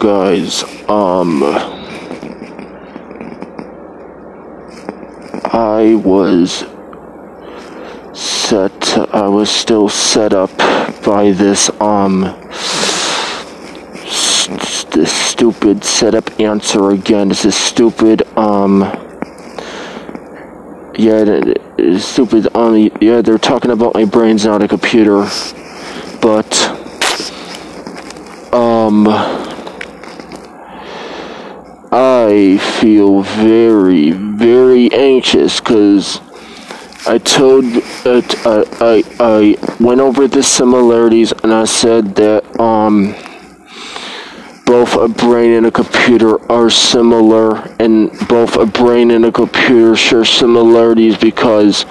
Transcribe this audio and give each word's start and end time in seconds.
Guys, 0.00 0.64
um 0.88 1.42
I 5.52 5.94
was 6.02 6.64
set 8.18 8.96
I 9.14 9.28
was 9.28 9.50
still 9.50 9.90
set 9.90 10.32
up 10.32 10.56
by 11.04 11.32
this 11.32 11.68
um 11.82 12.24
s- 14.04 14.86
this 14.90 15.12
stupid 15.12 15.84
setup 15.84 16.40
answer 16.40 16.90
again. 16.92 17.28
This 17.28 17.44
is 17.44 17.54
stupid 17.54 18.22
um 18.38 18.80
yeah, 20.96 21.24
th- 21.24 22.00
stupid 22.00 22.48
um 22.56 22.88
yeah, 23.02 23.20
they're 23.20 23.36
talking 23.36 23.70
about 23.70 23.92
my 23.92 24.06
brain's 24.06 24.46
not 24.46 24.62
a 24.62 24.68
computer. 24.68 25.28
But 26.22 26.50
um 28.54 29.39
I 32.32 32.58
feel 32.58 33.22
very, 33.22 34.12
very 34.12 34.92
anxious 34.92 35.58
because 35.58 36.20
I 37.04 37.18
told, 37.18 37.64
uh, 38.06 38.22
I, 38.44 38.64
I, 38.80 39.04
I 39.18 39.82
went 39.82 40.00
over 40.00 40.28
the 40.28 40.40
similarities 40.40 41.32
and 41.32 41.52
I 41.52 41.64
said 41.64 42.14
that, 42.14 42.60
um, 42.60 43.16
both 44.64 44.94
a 44.94 45.08
brain 45.08 45.54
and 45.54 45.66
a 45.66 45.72
computer 45.72 46.40
are 46.52 46.70
similar 46.70 47.56
and 47.80 48.12
both 48.28 48.54
a 48.56 48.64
brain 48.64 49.10
and 49.10 49.24
a 49.24 49.32
computer 49.32 49.96
share 49.96 50.24
similarities 50.24 51.18
because 51.18 51.84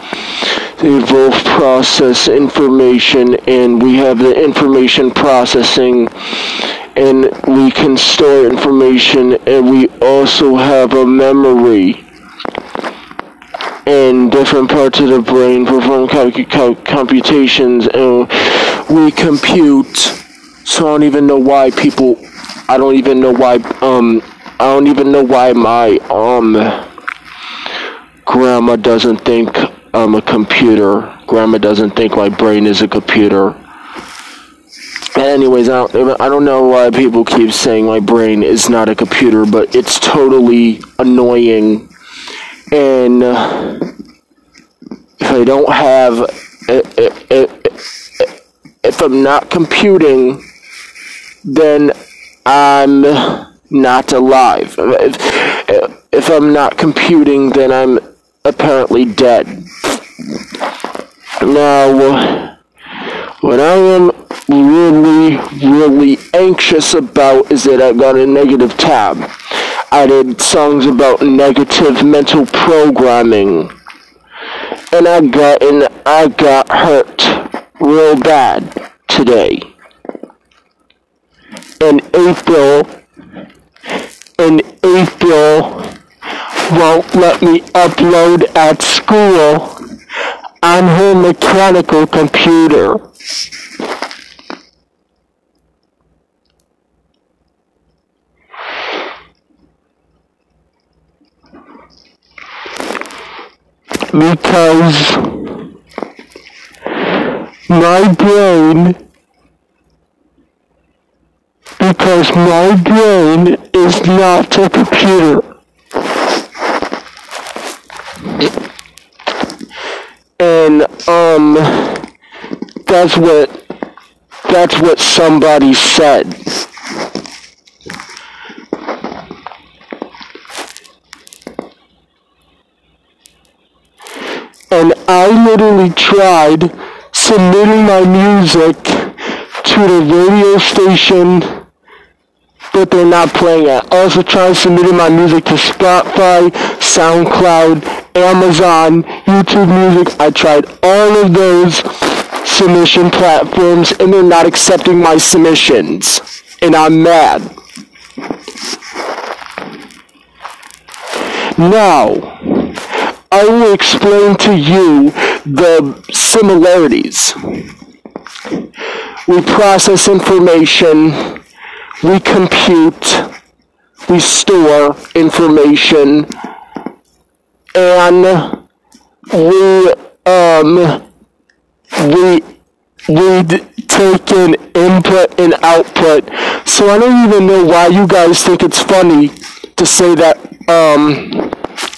they 0.79 0.97
both 1.01 1.33
process 1.43 2.29
information 2.29 3.35
and 3.49 3.83
we 3.83 3.95
have 3.95 4.19
the 4.19 4.33
information 4.41 5.11
processing 5.11 6.07
and 6.99 7.23
we 7.47 7.71
can 7.71 7.95
store 7.95 8.45
information 8.45 9.33
and 9.47 9.69
we 9.69 9.87
also 10.01 10.57
have 10.57 10.91
a 10.93 11.05
memory 11.05 12.03
in 13.85 14.29
different 14.29 14.69
parts 14.69 14.99
of 14.99 15.07
the 15.07 15.21
brain 15.21 15.65
perform 15.65 16.09
computations 16.83 17.87
and 17.87 18.27
we 18.89 19.11
compute 19.11 19.95
so 20.65 20.87
I 20.87 20.91
don't 20.91 21.03
even 21.03 21.25
know 21.25 21.39
why 21.39 21.71
people 21.71 22.19
I 22.67 22.77
don't 22.77 22.95
even 22.95 23.21
know 23.21 23.31
why 23.31 23.55
um 23.81 24.21
I 24.59 24.65
don't 24.65 24.87
even 24.87 25.09
know 25.09 25.23
why 25.23 25.53
my 25.53 25.97
um 26.09 26.53
grandma 28.25 28.75
doesn't 28.75 29.19
think 29.25 29.49
I'm 29.91 30.13
a 30.13 30.21
computer. 30.21 31.17
Grandma 31.25 31.57
doesn't 31.57 31.95
think 31.95 32.15
my 32.15 32.29
brain 32.29 32.67
is 32.67 32.81
a 32.81 32.87
computer 32.87 33.58
Anyways, 35.15 35.69
I 35.69 35.87
don't, 35.87 36.21
I 36.21 36.29
don't 36.29 36.45
know 36.45 36.63
why 36.63 36.89
people 36.91 37.25
keep 37.25 37.51
saying 37.51 37.85
my 37.85 37.99
brain 37.99 38.43
is 38.43 38.69
not 38.69 38.89
a 38.89 38.95
computer, 38.95 39.45
but 39.45 39.75
it's 39.75 39.99
totally 39.99 40.81
annoying. 40.97 41.89
And 42.71 43.23
uh, 43.23 43.79
if 45.19 45.31
I 45.31 45.43
don't 45.43 45.71
have, 45.71 46.19
if, 46.69 47.31
if, 47.31 48.75
if 48.83 49.01
I'm 49.01 49.23
not 49.23 49.49
computing, 49.49 50.43
then 51.43 51.91
I'm 52.45 53.01
not 53.71 54.13
alive. 54.13 54.75
If, 54.77 56.03
if 56.11 56.29
I'm 56.29 56.53
not 56.53 56.77
computing, 56.77 57.49
then 57.49 57.71
I'm 57.71 57.99
apparently 58.45 59.05
dead. 59.05 59.47
Now, 61.41 62.57
what 63.41 63.59
I 63.59 63.75
am 63.75 64.28
really, 64.49 65.37
really 65.63 66.17
anxious 66.33 66.93
about 66.93 67.51
is 67.51 67.63
that 67.65 67.81
I 67.81 67.93
got 67.93 68.17
a 68.17 68.25
negative 68.25 68.75
tab. 68.77 69.17
I 69.91 70.07
did 70.07 70.41
songs 70.41 70.85
about 70.85 71.21
negative 71.21 72.03
mental 72.03 72.45
programming. 72.45 73.71
And 74.91 75.07
I 75.07 75.21
got 75.27 75.61
and 75.61 75.87
I 76.05 76.27
got 76.27 76.69
hurt 76.69 77.21
real 77.79 78.19
bad 78.19 78.91
today. 79.07 79.61
In 81.81 82.01
April 82.13 82.87
in 84.39 84.61
April 84.83 85.85
won't 86.71 87.13
let 87.15 87.41
me 87.41 87.61
upload 87.73 88.55
at 88.55 88.81
school 88.81 89.79
on 90.63 90.83
her 90.83 91.15
mechanical 91.15 92.05
computer. 92.07 92.99
Because 104.11 105.17
my 107.69 108.11
brain 108.17 108.95
because 111.77 112.29
my 112.35 112.75
brain 112.83 113.55
is 113.73 114.01
not 114.07 114.57
a 114.57 114.69
computer. 114.69 115.57
And 120.39 120.81
um 121.07 121.53
that's 122.87 123.15
what 123.15 123.65
that's 124.49 124.79
what 124.81 124.99
somebody 124.99 125.73
said. 125.75 126.33
and 134.71 134.93
I 135.21 135.27
literally 135.43 135.89
tried 135.89 136.71
submitting 137.11 137.83
my 137.83 138.05
music 138.05 138.81
to 138.83 139.79
the 139.85 139.99
radio 140.07 140.57
station, 140.57 141.41
but 142.71 142.89
they're 142.89 143.05
not 143.05 143.27
playing 143.33 143.65
it. 143.65 143.83
I 143.91 144.03
also 144.03 144.23
tried 144.23 144.53
submitting 144.53 144.95
my 144.95 145.09
music 145.09 145.43
to 145.45 145.55
Spotify, 145.55 146.51
SoundCloud, 146.79 147.83
Amazon, 148.15 149.03
YouTube 149.27 149.67
Music. 149.67 150.17
I 150.21 150.29
tried 150.29 150.63
all 150.81 151.17
of 151.17 151.33
those 151.33 151.79
submission 152.49 153.11
platforms, 153.11 153.91
and 153.99 154.13
they're 154.13 154.23
not 154.23 154.45
accepting 154.45 154.99
my 154.99 155.17
submissions, 155.17 156.21
and 156.61 156.73
I'm 156.73 157.03
mad. 157.03 157.41
Now, 161.57 162.39
I 163.31 163.45
will 163.45 163.73
explain 163.73 164.35
to 164.37 164.55
you 164.57 165.11
the 165.45 166.03
similarities. 166.11 167.33
We 169.27 169.41
process 169.43 170.07
information, 170.07 171.11
we 172.03 172.19
compute, 172.19 173.05
we 174.09 174.19
store 174.19 174.95
information, 175.13 176.25
and 177.75 178.67
we 179.33 179.93
um 180.25 181.05
we 182.07 182.41
we 183.07 183.43
take 183.87 184.31
in 184.31 184.55
input 184.73 185.39
and 185.39 185.53
output. 185.61 186.25
So 186.67 186.89
I 186.89 186.97
don't 186.97 187.27
even 187.29 187.45
know 187.45 187.63
why 187.65 187.87
you 187.87 188.07
guys 188.07 188.43
think 188.43 188.63
it's 188.63 188.81
funny 188.81 189.29
to 189.75 189.85
say 189.85 190.15
that 190.15 190.37
um 190.67 191.51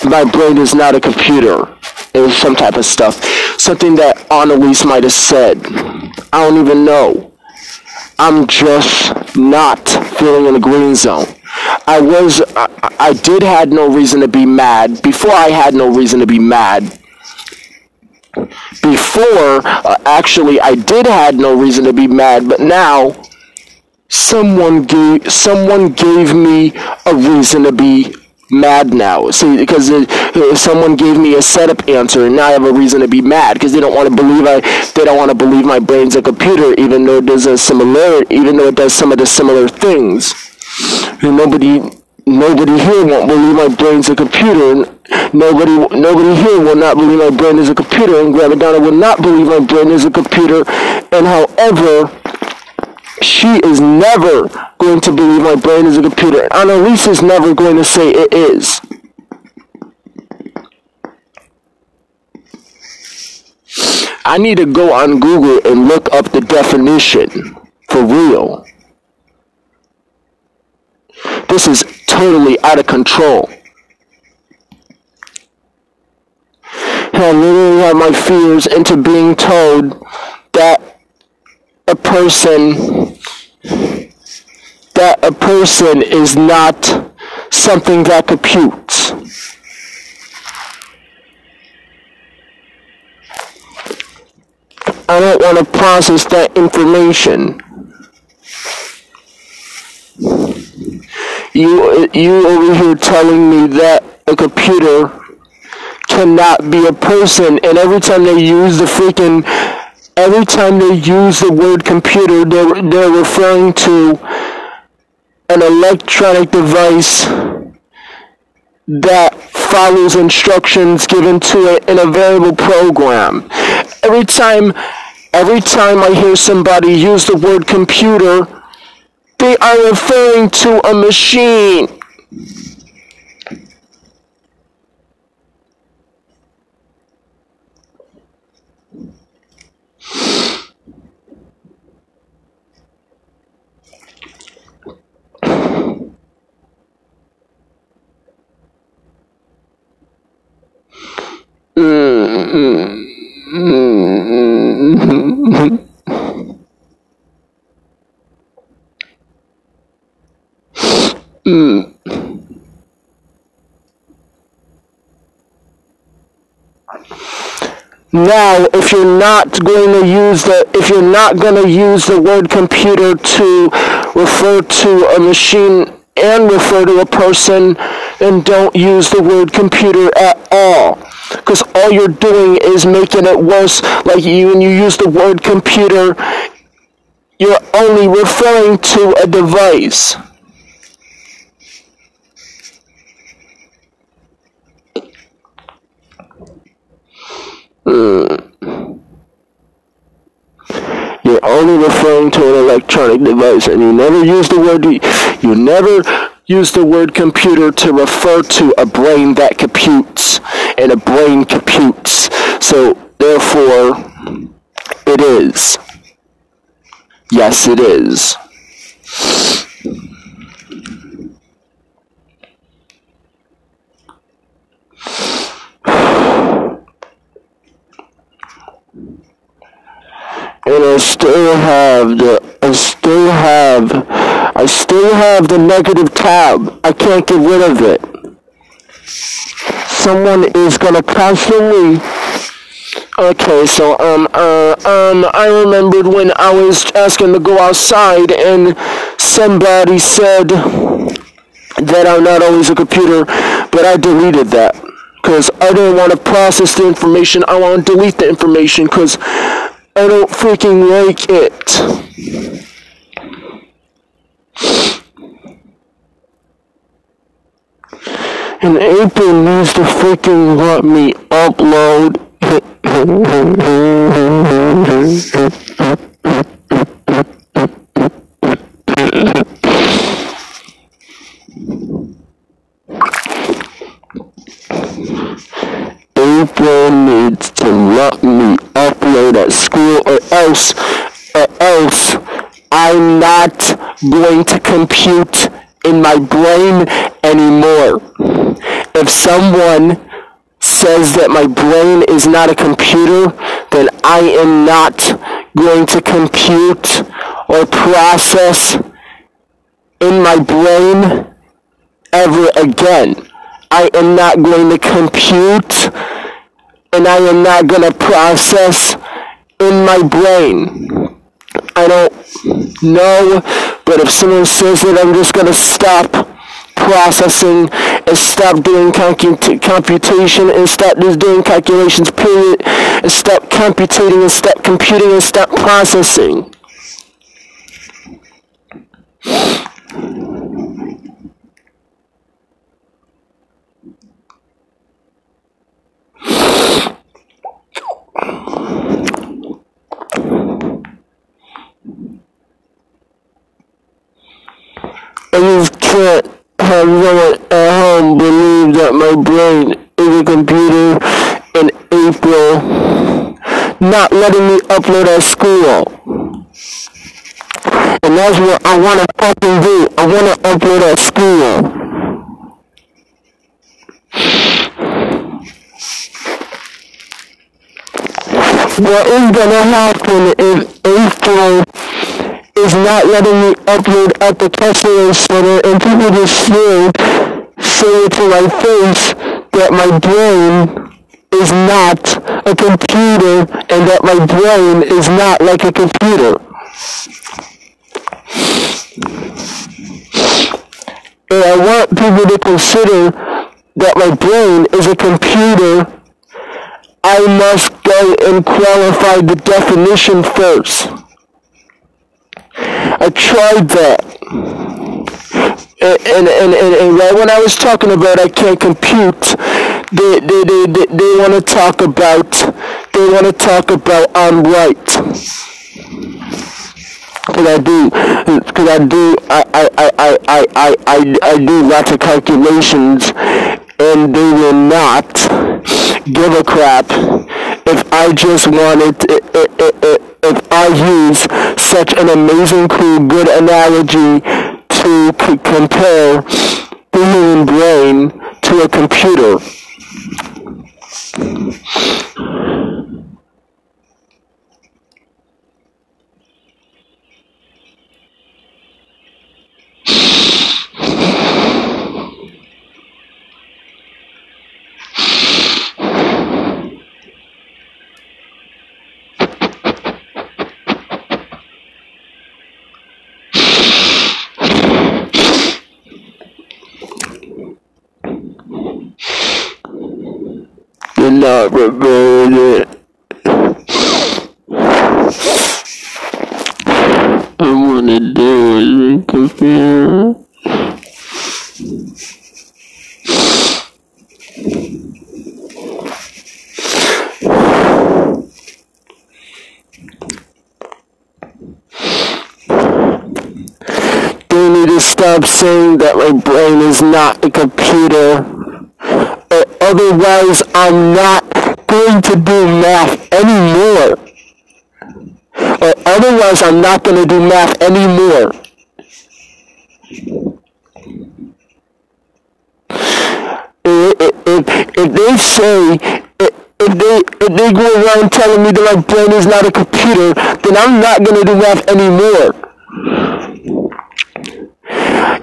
my 0.03 0.23
brain 0.23 0.57
is 0.57 0.73
not 0.73 0.95
a 0.95 0.99
computer. 0.99 1.77
It 2.13 2.19
was 2.19 2.35
some 2.35 2.55
type 2.55 2.75
of 2.75 2.85
stuff. 2.85 3.23
Something 3.57 3.95
that 3.95 4.31
Annalise 4.31 4.83
might 4.83 5.03
have 5.03 5.13
said. 5.13 5.57
I 6.33 6.47
don't 6.47 6.59
even 6.59 6.83
know. 6.85 7.31
I'm 8.19 8.47
just 8.47 9.35
not 9.35 9.87
feeling 9.87 10.45
in 10.45 10.53
the 10.53 10.59
green 10.59 10.95
zone. 10.95 11.25
I 11.87 11.99
was, 11.99 12.41
I, 12.55 12.95
I 12.99 13.13
did 13.13 13.43
had 13.43 13.69
no 13.69 13.89
reason 13.89 14.19
to 14.21 14.27
be 14.27 14.45
mad. 14.45 15.01
Before 15.01 15.31
I 15.31 15.49
had 15.49 15.73
no 15.73 15.93
reason 15.93 16.19
to 16.19 16.27
be 16.27 16.39
mad. 16.39 16.83
Before, 18.81 19.61
uh, 19.65 19.95
actually, 20.05 20.59
I 20.61 20.75
did 20.75 21.05
had 21.05 21.35
no 21.35 21.55
reason 21.59 21.83
to 21.85 21.93
be 21.93 22.07
mad, 22.07 22.47
but 22.47 22.59
now 22.59 23.15
someone 24.07 24.83
gave 24.83 25.31
someone 25.31 25.93
gave 25.93 26.33
me 26.33 26.73
a 27.05 27.15
reason 27.15 27.63
to 27.63 27.71
be 27.71 28.13
mad 28.51 28.93
now. 28.93 29.31
See, 29.31 29.57
because 29.57 29.89
it, 29.89 30.09
someone 30.57 30.95
gave 30.95 31.17
me 31.17 31.35
a 31.35 31.41
setup 31.41 31.87
answer, 31.87 32.25
and 32.25 32.35
now 32.35 32.47
I 32.47 32.51
have 32.51 32.65
a 32.65 32.73
reason 32.73 33.01
to 33.01 33.07
be 33.07 33.21
mad 33.21 33.53
because 33.53 33.71
they 33.71 33.79
don't 33.79 33.95
want 33.95 34.09
to 34.09 34.15
believe 34.15 34.45
I 34.45 34.59
they 34.91 35.05
don't 35.05 35.17
want 35.17 35.31
to 35.31 35.35
believe 35.35 35.65
my 35.65 35.79
brain's 35.79 36.15
a 36.15 36.21
computer, 36.21 36.73
even 36.79 37.05
though 37.05 37.17
it 37.17 37.25
does 37.25 37.45
a 37.45 37.57
similar, 37.57 38.23
even 38.29 38.57
though 38.57 38.67
it 38.67 38.75
does 38.75 38.93
some 38.93 39.11
of 39.11 39.17
the 39.17 39.25
similar 39.25 39.67
things. 39.67 40.33
And 41.23 41.37
nobody 41.37 41.79
nobody 42.25 42.77
here 42.77 43.05
won't 43.05 43.27
believe 43.27 43.55
my 43.55 43.75
brain's 43.75 44.09
a 44.09 44.15
computer. 44.15 44.71
And 44.71 45.33
nobody 45.33 45.77
nobody 45.97 46.35
here 46.41 46.59
will 46.59 46.75
not 46.75 46.97
believe 46.97 47.19
my 47.19 47.35
brain 47.35 47.57
is 47.57 47.69
a 47.69 47.75
computer, 47.75 48.21
and 48.21 48.33
Grandma 48.33 48.55
Donna 48.55 48.79
will 48.79 48.91
not 48.91 49.21
believe 49.21 49.47
my 49.47 49.59
brain 49.59 49.89
is 49.89 50.05
a 50.05 50.11
computer. 50.11 50.63
And 51.11 51.25
however 51.25 52.20
she 53.21 53.59
is 53.63 53.79
never 53.79 54.47
going 54.77 55.01
to 55.01 55.11
believe 55.11 55.43
my 55.43 55.55
brain 55.55 55.85
is 55.85 55.97
a 55.97 56.01
computer. 56.01 56.47
Annalise 56.53 57.07
is 57.07 57.21
never 57.21 57.53
going 57.53 57.77
to 57.77 57.83
say 57.83 58.09
it 58.11 58.33
is. 58.33 58.81
I 64.25 64.37
need 64.37 64.57
to 64.57 64.65
go 64.65 64.93
on 64.93 65.19
Google 65.19 65.59
and 65.69 65.87
look 65.87 66.11
up 66.13 66.31
the 66.31 66.41
definition 66.41 67.29
for 67.89 68.05
real. 68.05 68.65
This 71.49 71.67
is 71.67 71.83
totally 72.07 72.59
out 72.61 72.79
of 72.79 72.87
control. 72.87 73.49
I 77.21 77.31
literally 77.33 77.81
have 77.81 77.95
my 77.95 78.11
fears 78.11 78.65
into 78.65 78.97
being 78.97 79.35
told 79.35 80.03
that 80.53 80.90
a 81.91 81.95
person 81.95 82.71
that 84.93 85.19
a 85.23 85.31
person 85.31 86.01
is 86.01 86.37
not 86.37 86.85
something 87.49 88.03
that 88.03 88.27
computes. 88.27 89.11
I 95.09 95.19
don't 95.19 95.41
want 95.41 95.57
to 95.57 95.65
process 95.65 96.23
that 96.25 96.55
information. 96.55 97.59
You, 101.53 102.09
you 102.13 102.47
over 102.47 102.73
here 102.73 102.95
telling 102.95 103.49
me 103.49 103.67
that 103.79 104.05
a 104.27 104.35
computer 104.37 105.11
cannot 106.07 106.69
be 106.71 106.85
a 106.87 106.93
person, 106.93 107.59
and 107.63 107.77
every 107.77 107.99
time 107.99 108.23
they 108.23 108.39
use 108.41 108.77
the 108.77 108.85
freaking, 108.85 109.43
every 110.21 110.45
time 110.45 110.79
they 110.79 110.95
use 110.95 111.39
the 111.39 111.51
word 111.51 111.83
computer, 111.83 112.45
they're, 112.45 112.81
they're 112.81 113.11
referring 113.11 113.73
to 113.73 114.19
an 115.49 115.61
electronic 115.61 116.51
device 116.51 117.25
that 118.87 119.33
follows 119.51 120.15
instructions 120.15 121.07
given 121.07 121.39
to 121.39 121.75
it 121.75 121.89
in 121.89 121.99
a 121.99 122.05
variable 122.05 122.55
program. 122.55 123.47
Every 124.03 124.25
time 124.25 124.73
Every 125.33 125.61
time 125.61 125.99
I 125.99 126.13
hear 126.13 126.35
somebody 126.35 126.91
use 126.91 127.25
the 127.25 127.37
word 127.37 127.65
computer, 127.65 128.45
they 129.39 129.55
are 129.57 129.89
referring 129.89 130.49
to 130.49 130.85
a 130.85 130.93
machine. 130.93 131.87
Now, 152.51 152.57
if 168.73 168.91
you're 168.91 169.17
not 169.17 169.63
going 169.63 170.01
to 170.01 170.05
use 170.05 170.43
the 170.43 170.67
if 170.73 170.89
you're 170.89 171.01
not 171.01 171.37
going 171.37 171.63
to 171.63 171.69
use 171.69 172.07
the 172.07 172.21
word 172.21 172.49
computer 172.49 173.15
to 173.15 173.69
refer 174.13 174.61
to 174.61 175.05
a 175.15 175.19
machine 175.21 176.00
and 176.17 176.51
refer 176.51 176.85
to 176.85 176.99
a 176.99 177.05
person, 177.05 177.77
and 178.19 178.43
don't 178.45 178.75
use 178.75 179.09
the 179.09 179.21
word 179.21 179.53
computer 179.53 180.11
at 180.17 180.47
all 180.51 180.99
because 181.31 181.63
all 181.75 181.91
you're 181.91 182.07
doing 182.07 182.57
is 182.63 182.85
making 182.85 183.25
it 183.25 183.39
worse. 183.39 183.81
Like 184.05 184.23
you, 184.23 184.47
when 184.47 184.61
you 184.61 184.69
use 184.69 184.97
the 184.97 185.09
word 185.09 185.41
computer, 185.43 186.15
you're 187.39 187.59
only 187.73 188.07
referring 188.07 188.77
to 188.79 189.15
a 189.23 189.27
device. 189.27 190.15
Hmm. 197.85 198.50
You're 201.41 201.51
only 201.51 201.83
referring 201.83 202.31
to 202.31 202.39
an 202.39 202.65
electronic 202.65 203.23
device, 203.23 203.67
and 203.67 203.81
you 203.81 203.91
never 203.91 204.23
use 204.23 204.47
the 204.47 204.59
word. 204.59 204.85
You 205.43 205.55
never 205.55 206.03
use 206.45 206.71
the 206.71 206.85
word 206.85 207.13
computer 207.13 207.71
to 207.71 207.93
refer 207.93 208.43
to 208.43 208.73
a 208.77 208.85
brain 208.85 209.33
that 209.35 209.57
computes, 209.57 210.39
and 210.77 210.91
a 210.91 210.97
brain 210.97 211.45
computes. 211.45 212.29
So, 212.63 212.93
therefore, 213.17 213.97
it 215.07 215.21
is. 215.21 215.77
Yes, 217.31 217.67
it 217.67 217.79
is. 217.79 218.35
And 230.65 230.83
I 230.83 230.97
still 230.97 231.55
have 231.55 232.17
the 232.17 232.57
I 232.61 232.71
still 232.71 233.31
have 233.31 233.91
I 234.55 234.65
still 234.65 235.13
have 235.13 235.47
the 235.47 235.57
negative 235.57 236.13
tab. 236.13 236.79
I 236.83 236.91
can't 236.93 237.25
get 237.25 237.39
rid 237.39 237.61
of 237.71 237.81
it. 237.81 238.01
Someone 239.87 240.45
is 240.55 240.77
gonna 240.77 241.01
constantly 241.01 241.99
Okay, 243.17 243.65
so 243.65 243.97
um 243.99 244.27
uh 244.33 244.75
um 244.85 245.25
I 245.33 245.47
remembered 245.63 246.07
when 246.07 246.31
I 246.35 246.53
was 246.53 246.85
asking 246.91 247.33
to 247.33 247.39
go 247.39 247.57
outside 247.57 248.31
and 248.31 248.77
somebody 249.19 249.97
said 249.97 250.49
that 250.49 252.05
I'm 252.07 252.23
not 252.23 252.43
always 252.43 252.69
a 252.69 252.75
computer, 252.75 253.25
but 253.25 253.85
I 253.85 253.97
deleted 253.97 254.47
that 254.47 254.75
because 255.21 255.49
I 255.61 255.73
didn't 255.73 255.97
want 255.97 256.11
to 256.11 256.17
process 256.17 256.75
the 256.75 256.87
information. 256.87 257.43
I 257.47 257.59
want 257.59 257.85
to 257.85 257.95
delete 257.95 258.17
the 258.17 258.29
information 258.29 258.85
because 258.85 259.17
I 259.93 260.07
don't 260.07 260.29
freaking 260.29 260.89
like 260.89 261.25
it. 261.29 262.11
And 268.63 268.77
April 268.77 269.43
needs 269.43 269.73
to 269.73 269.81
freaking 269.81 270.55
let 270.57 270.85
me 270.85 271.13
upload. 271.29 272.21
April 286.41 286.91
needs 286.91 287.51
to 287.51 287.69
let 287.69 288.23
me 288.23 288.55
upload 288.73 289.35
at 289.35 289.51
school 289.51 289.97
or 290.05 290.19
else 290.51 290.73
uh, 291.35 291.47
or 291.47 291.63
else 291.63 292.15
I'm 292.71 293.19
not 293.19 293.57
going 294.09 294.43
to 294.45 294.59
compute 294.59 295.49
in 295.85 296.01
my 296.01 296.17
brain 296.19 296.87
anymore. 297.23 298.01
If 298.93 299.09
someone 299.09 299.99
says 300.59 301.13
that 301.15 301.29
my 301.29 301.47
brain 301.47 302.03
is 302.07 302.27
not 302.27 302.49
a 302.49 302.55
computer, 302.55 303.27
then 303.71 303.89
I 304.03 304.19
am 304.19 304.65
not 304.65 304.97
going 305.55 305.85
to 305.87 306.01
compute 306.01 307.01
or 307.49 307.65
process 307.65 308.75
in 309.99 310.21
my 310.23 310.37
brain 310.39 311.33
ever 312.13 312.49
again. 312.57 313.15
I 313.71 313.89
am 313.93 314.15
not 314.15 314.41
going 314.43 314.69
to 314.69 314.77
compute 314.77 315.89
and 316.93 317.07
I 317.07 317.17
am 317.17 317.41
not 317.41 317.67
going 317.67 317.83
to 317.89 317.97
process 317.97 318.95
in 319.61 319.85
my 319.85 320.01
brain. 320.01 321.19
I 321.75 321.87
don't 321.87 322.83
know, 322.83 323.41
but 323.85 323.99
if 323.99 324.09
someone 324.09 324.45
says 324.45 324.81
that 324.81 324.97
I'm 324.99 325.13
just 325.13 325.33
to 325.47 325.53
stop 325.53 326.27
processing 326.75 327.69
and 328.07 328.17
stop 328.17 328.63
doing 328.63 328.91
computation 328.91 330.49
and 330.49 330.67
stop 330.67 330.97
just 330.97 331.19
doing 331.19 331.43
calculations, 331.43 332.09
period, 332.11 332.61
and 332.65 333.11
stop 333.11 333.49
computating 333.49 334.21
and 334.21 334.31
stop 334.31 334.63
computing 334.63 335.11
and 335.11 335.23
stop 335.23 335.49
processing. 335.49 336.51
Can't 355.31 356.25
have 356.59 356.87
someone 356.87 357.37
at 357.51 357.71
home 357.79 358.17
believe 358.17 358.75
that 358.75 358.93
my 358.93 359.15
brain 359.21 359.71
is 359.97 360.21
a 360.21 360.23
computer 360.23 360.99
in 361.55 361.71
April, 361.91 362.61
not 363.79 364.11
letting 364.11 364.47
me 364.47 364.57
upload 364.67 365.07
at 365.07 365.23
school. 365.23 365.85
And 368.03 368.17
that's 368.17 368.39
what 368.39 368.65
I 368.65 368.79
want 368.79 368.99
to 368.99 369.05
fucking 369.17 369.61
do. 369.61 369.87
I 369.97 370.05
want 370.05 370.27
to 370.27 370.49
upload 370.49 370.81
at 370.91 370.99
school. 370.99 371.81
What 378.81 379.07
is 379.07 379.31
gonna 379.31 379.63
happen 379.63 380.33
if 380.39 380.79
April 380.85 381.70
not 382.83 383.05
letting 383.05 383.39
me 383.41 383.53
upload 383.65 384.19
at 384.21 384.39
the 384.39 384.49
customer 384.49 385.13
center 385.13 385.61
and 385.65 385.81
people 385.81 386.09
just 386.11 386.47
say, 386.47 386.91
say 387.59 388.07
to 388.09 388.23
my 388.29 388.45
face 388.61 389.13
that 389.53 389.69
my 389.71 389.89
brain 389.99 390.91
is 391.33 391.51
not 391.51 392.01
a 392.47 392.55
computer 392.55 393.47
and 393.69 393.87
that 393.87 394.01
my 394.03 394.17
brain 394.25 394.83
is 394.83 395.07
not 395.09 395.41
like 395.41 395.63
a 395.63 395.71
computer. 395.71 396.37
And 401.31 401.43
I 401.43 401.55
want 401.57 401.89
people 401.97 402.25
to 402.25 402.37
consider 402.39 403.11
that 403.75 403.93
my 403.95 404.13
brain 404.15 404.67
is 404.73 404.87
a 404.87 404.95
computer 404.95 406.01
I 407.03 407.19
must 407.19 407.71
go 407.83 408.15
and 408.27 408.45
qualify 408.45 409.21
the 409.21 409.35
definition 409.35 410.21
first. 410.23 410.87
I 412.99 413.09
tried 413.09 413.67
that. 413.69 414.01
And, 415.81 416.27
and, 416.27 416.53
and, 416.53 416.75
and, 416.75 416.97
right 416.97 417.13
when 417.15 417.29
I 417.31 417.39
was 417.39 417.55
talking 417.55 417.91
about 417.91 418.19
I 418.19 418.29
can't 418.29 418.59
compute, 418.59 419.19
they, 419.91 420.19
they, 420.19 420.43
they, 420.43 420.65
they, 420.67 420.85
they 420.85 421.15
want 421.17 421.33
to 421.33 421.41
talk 421.41 421.81
about, 421.81 422.31
they 422.93 423.09
want 423.09 423.25
to 423.25 423.33
talk 423.33 423.71
about 423.71 424.11
I'm 424.13 424.43
right. 424.43 424.77
Cause 427.25 427.47
I 427.47 427.57
do, 427.57 427.89
cause 427.89 428.69
I 428.69 428.85
do, 428.85 429.15
I, 429.29 429.43
I, 429.53 429.69
I, 429.77 429.91
I, 429.97 430.47
I, 430.55 430.75
I, 430.85 431.17
I 431.23 431.37
do 431.37 431.63
lots 431.67 431.91
of 431.91 431.99
calculations 431.99 433.11
and 433.79 434.13
they 434.13 434.31
will 434.33 434.53
not 434.53 435.11
give 436.05 436.33
a 436.33 436.43
crap 436.43 436.87
if 437.65 437.91
I 437.93 438.13
just 438.13 438.47
wanted 438.47 438.95
if 440.23 440.51
I 440.51 440.67
use 440.67 441.19
such 441.61 441.93
an 441.93 442.09
amazing 442.09 442.67
cool 442.67 442.99
good 443.07 443.27
analogy 443.27 444.21
to 444.69 445.13
compare 445.43 446.21
the 446.91 447.05
human 447.13 447.45
brain 447.45 448.11
to 448.41 448.61
a 448.63 448.69
computer. 448.69 449.39
Not 481.21 481.51
regret 481.53 482.33
it. 482.33 482.67
I 487.39 487.51
wanna 487.53 487.99
do 487.99 488.57
is 488.57 489.01
it 489.01 489.07
compare. 489.07 490.15
They 504.29 504.49
need 504.49 504.69
to 504.69 504.79
stop 504.79 505.25
saying 505.25 505.77
that 505.77 505.95
my 505.97 506.11
brain 506.13 506.61
is 506.61 506.81
not 506.81 507.10
otherwise 509.71 510.43
I'm 510.53 510.93
not 510.93 511.23
going 511.67 512.01
to 512.01 512.15
do 512.15 512.45
math 512.59 513.07
anymore. 513.13 513.95
Or 515.63 515.73
otherwise 515.85 516.43
I'm 516.43 516.59
not 516.61 516.83
going 516.83 516.97
to 516.97 517.05
do 517.05 517.19
math 517.19 517.61
anymore. 517.61 518.31
If, 523.63 524.11
if, 524.27 524.43
if 524.77 524.87
they 524.93 525.17
say, 525.17 525.79
if 526.19 526.71
they, 526.77 526.95
if 527.25 527.31
they 527.37 527.53
go 527.53 527.67
around 527.81 528.11
telling 528.11 528.43
me 528.43 528.51
that 528.51 528.75
my 528.75 528.81
brain 528.81 529.11
is 529.13 529.25
not 529.25 529.45
a 529.45 529.51
computer, 529.51 530.13
then 530.13 530.57
I'm 530.57 530.81
not 530.81 531.03
going 531.03 531.19
to 531.19 531.25
do 531.25 531.35
math 531.35 531.65
anymore. 531.69 532.35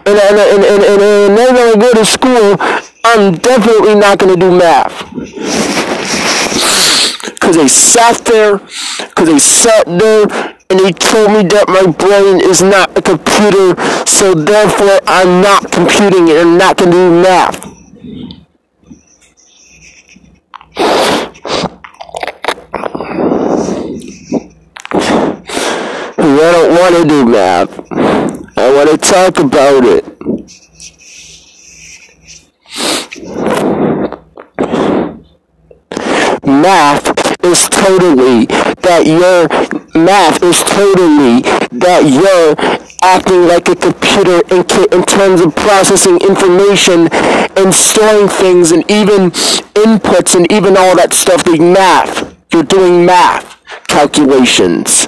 And, 0.08 0.16
and, 0.16 0.38
and, 0.38 0.64
and, 0.64 0.82
and, 0.84 1.02
and 1.02 1.36
then 1.36 1.54
when 1.54 1.68
I 1.68 1.80
go 1.80 1.92
to 1.92 2.04
school, 2.04 2.56
I'm 3.04 3.34
definitely 3.34 3.94
not 3.94 4.18
going 4.18 4.34
to 4.34 4.40
do 4.40 4.50
math. 4.56 5.12
Because 7.24 7.56
they 7.56 7.68
sat 7.68 8.24
there, 8.24 8.58
because 8.58 9.26
they 9.26 9.38
sat 9.38 9.86
there 9.86 10.22
and 10.70 10.80
they 10.80 10.92
told 10.92 11.32
me 11.32 11.42
that 11.48 11.64
my 11.68 11.90
brain 11.90 12.40
is 12.40 12.62
not 12.62 12.96
a 12.98 13.02
computer, 13.02 13.74
so 14.04 14.34
therefore 14.34 15.00
I'm 15.06 15.40
not 15.40 15.70
computing 15.72 16.28
and 16.30 16.58
not 16.58 16.76
going 16.76 16.90
to 16.90 16.96
do 16.96 17.22
math. 17.22 17.64
I 26.38 26.52
don't 26.52 26.70
want 26.78 26.96
to 26.96 27.04
do 27.04 27.26
math. 27.26 27.78
I 28.58 28.72
want 28.72 28.90
to 28.90 28.96
talk 28.96 29.38
about 29.38 29.84
it. 29.84 30.07
Math 36.62 37.06
is 37.44 37.68
totally 37.68 38.46
that 38.82 39.06
your 39.06 39.48
math 39.94 40.42
is 40.42 40.62
totally 40.64 41.42
that 41.70 42.02
you're 42.04 42.54
acting 43.02 43.46
like 43.46 43.68
a 43.68 43.76
computer 43.76 44.42
in, 44.50 44.60
in 44.92 45.02
terms 45.06 45.40
of 45.40 45.54
processing 45.54 46.18
information 46.20 47.08
and 47.56 47.72
storing 47.72 48.28
things 48.28 48.72
and 48.72 48.82
even 48.90 49.30
inputs 49.78 50.34
and 50.34 50.50
even 50.52 50.76
all 50.76 50.96
that 50.96 51.14
stuff 51.14 51.46
like 51.46 51.60
math 51.60 52.34
you're 52.52 52.62
doing 52.62 53.04
math 53.04 53.56
calculations. 53.86 55.06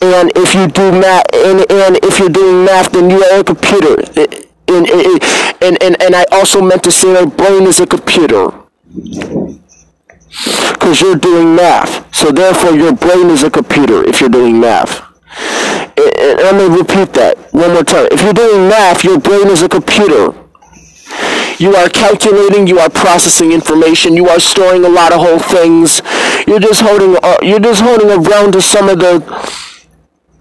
And 0.00 0.32
if 0.36 0.54
you 0.54 0.66
do 0.68 0.92
math 0.92 1.26
and, 1.34 1.60
and 1.70 1.98
if 2.02 2.18
you're 2.18 2.28
doing 2.28 2.64
math 2.64 2.92
then 2.92 3.10
you 3.10 3.22
are 3.24 3.40
a 3.40 3.44
computer. 3.44 3.96
And, 4.68 4.88
and, 4.88 5.82
and, 5.82 6.02
and 6.02 6.14
I 6.14 6.24
also 6.30 6.62
meant 6.62 6.84
to 6.84 6.92
say 6.92 7.12
my 7.12 7.26
brain 7.26 7.66
is 7.66 7.80
a 7.80 7.86
computer 7.86 8.52
because 10.44 11.00
you're 11.00 11.16
doing 11.16 11.54
math. 11.54 12.14
So 12.14 12.30
therefore, 12.30 12.72
your 12.72 12.92
brain 12.92 13.30
is 13.30 13.42
a 13.42 13.50
computer 13.50 14.06
if 14.08 14.20
you're 14.20 14.30
doing 14.30 14.60
math. 14.60 15.02
And 15.96 16.38
let 16.38 16.54
me 16.54 16.76
repeat 16.76 17.12
that 17.14 17.36
one 17.52 17.72
more 17.72 17.84
time. 17.84 18.08
If 18.10 18.22
you're 18.22 18.32
doing 18.32 18.68
math, 18.68 19.04
your 19.04 19.18
brain 19.18 19.48
is 19.48 19.62
a 19.62 19.68
computer. 19.68 20.34
You 21.58 21.76
are 21.76 21.88
calculating, 21.90 22.66
you 22.66 22.78
are 22.78 22.88
processing 22.88 23.52
information, 23.52 24.16
you 24.16 24.28
are 24.28 24.40
storing 24.40 24.84
a 24.84 24.88
lot 24.88 25.12
of 25.12 25.20
whole 25.20 25.38
things. 25.38 26.00
You're 26.46 26.60
just 26.60 26.80
holding, 26.80 27.18
uh, 27.22 27.36
you're 27.42 27.60
just 27.60 27.82
holding 27.82 28.08
around 28.08 28.52
to 28.52 28.62
some 28.62 28.88
of 28.88 28.98
the 28.98 29.20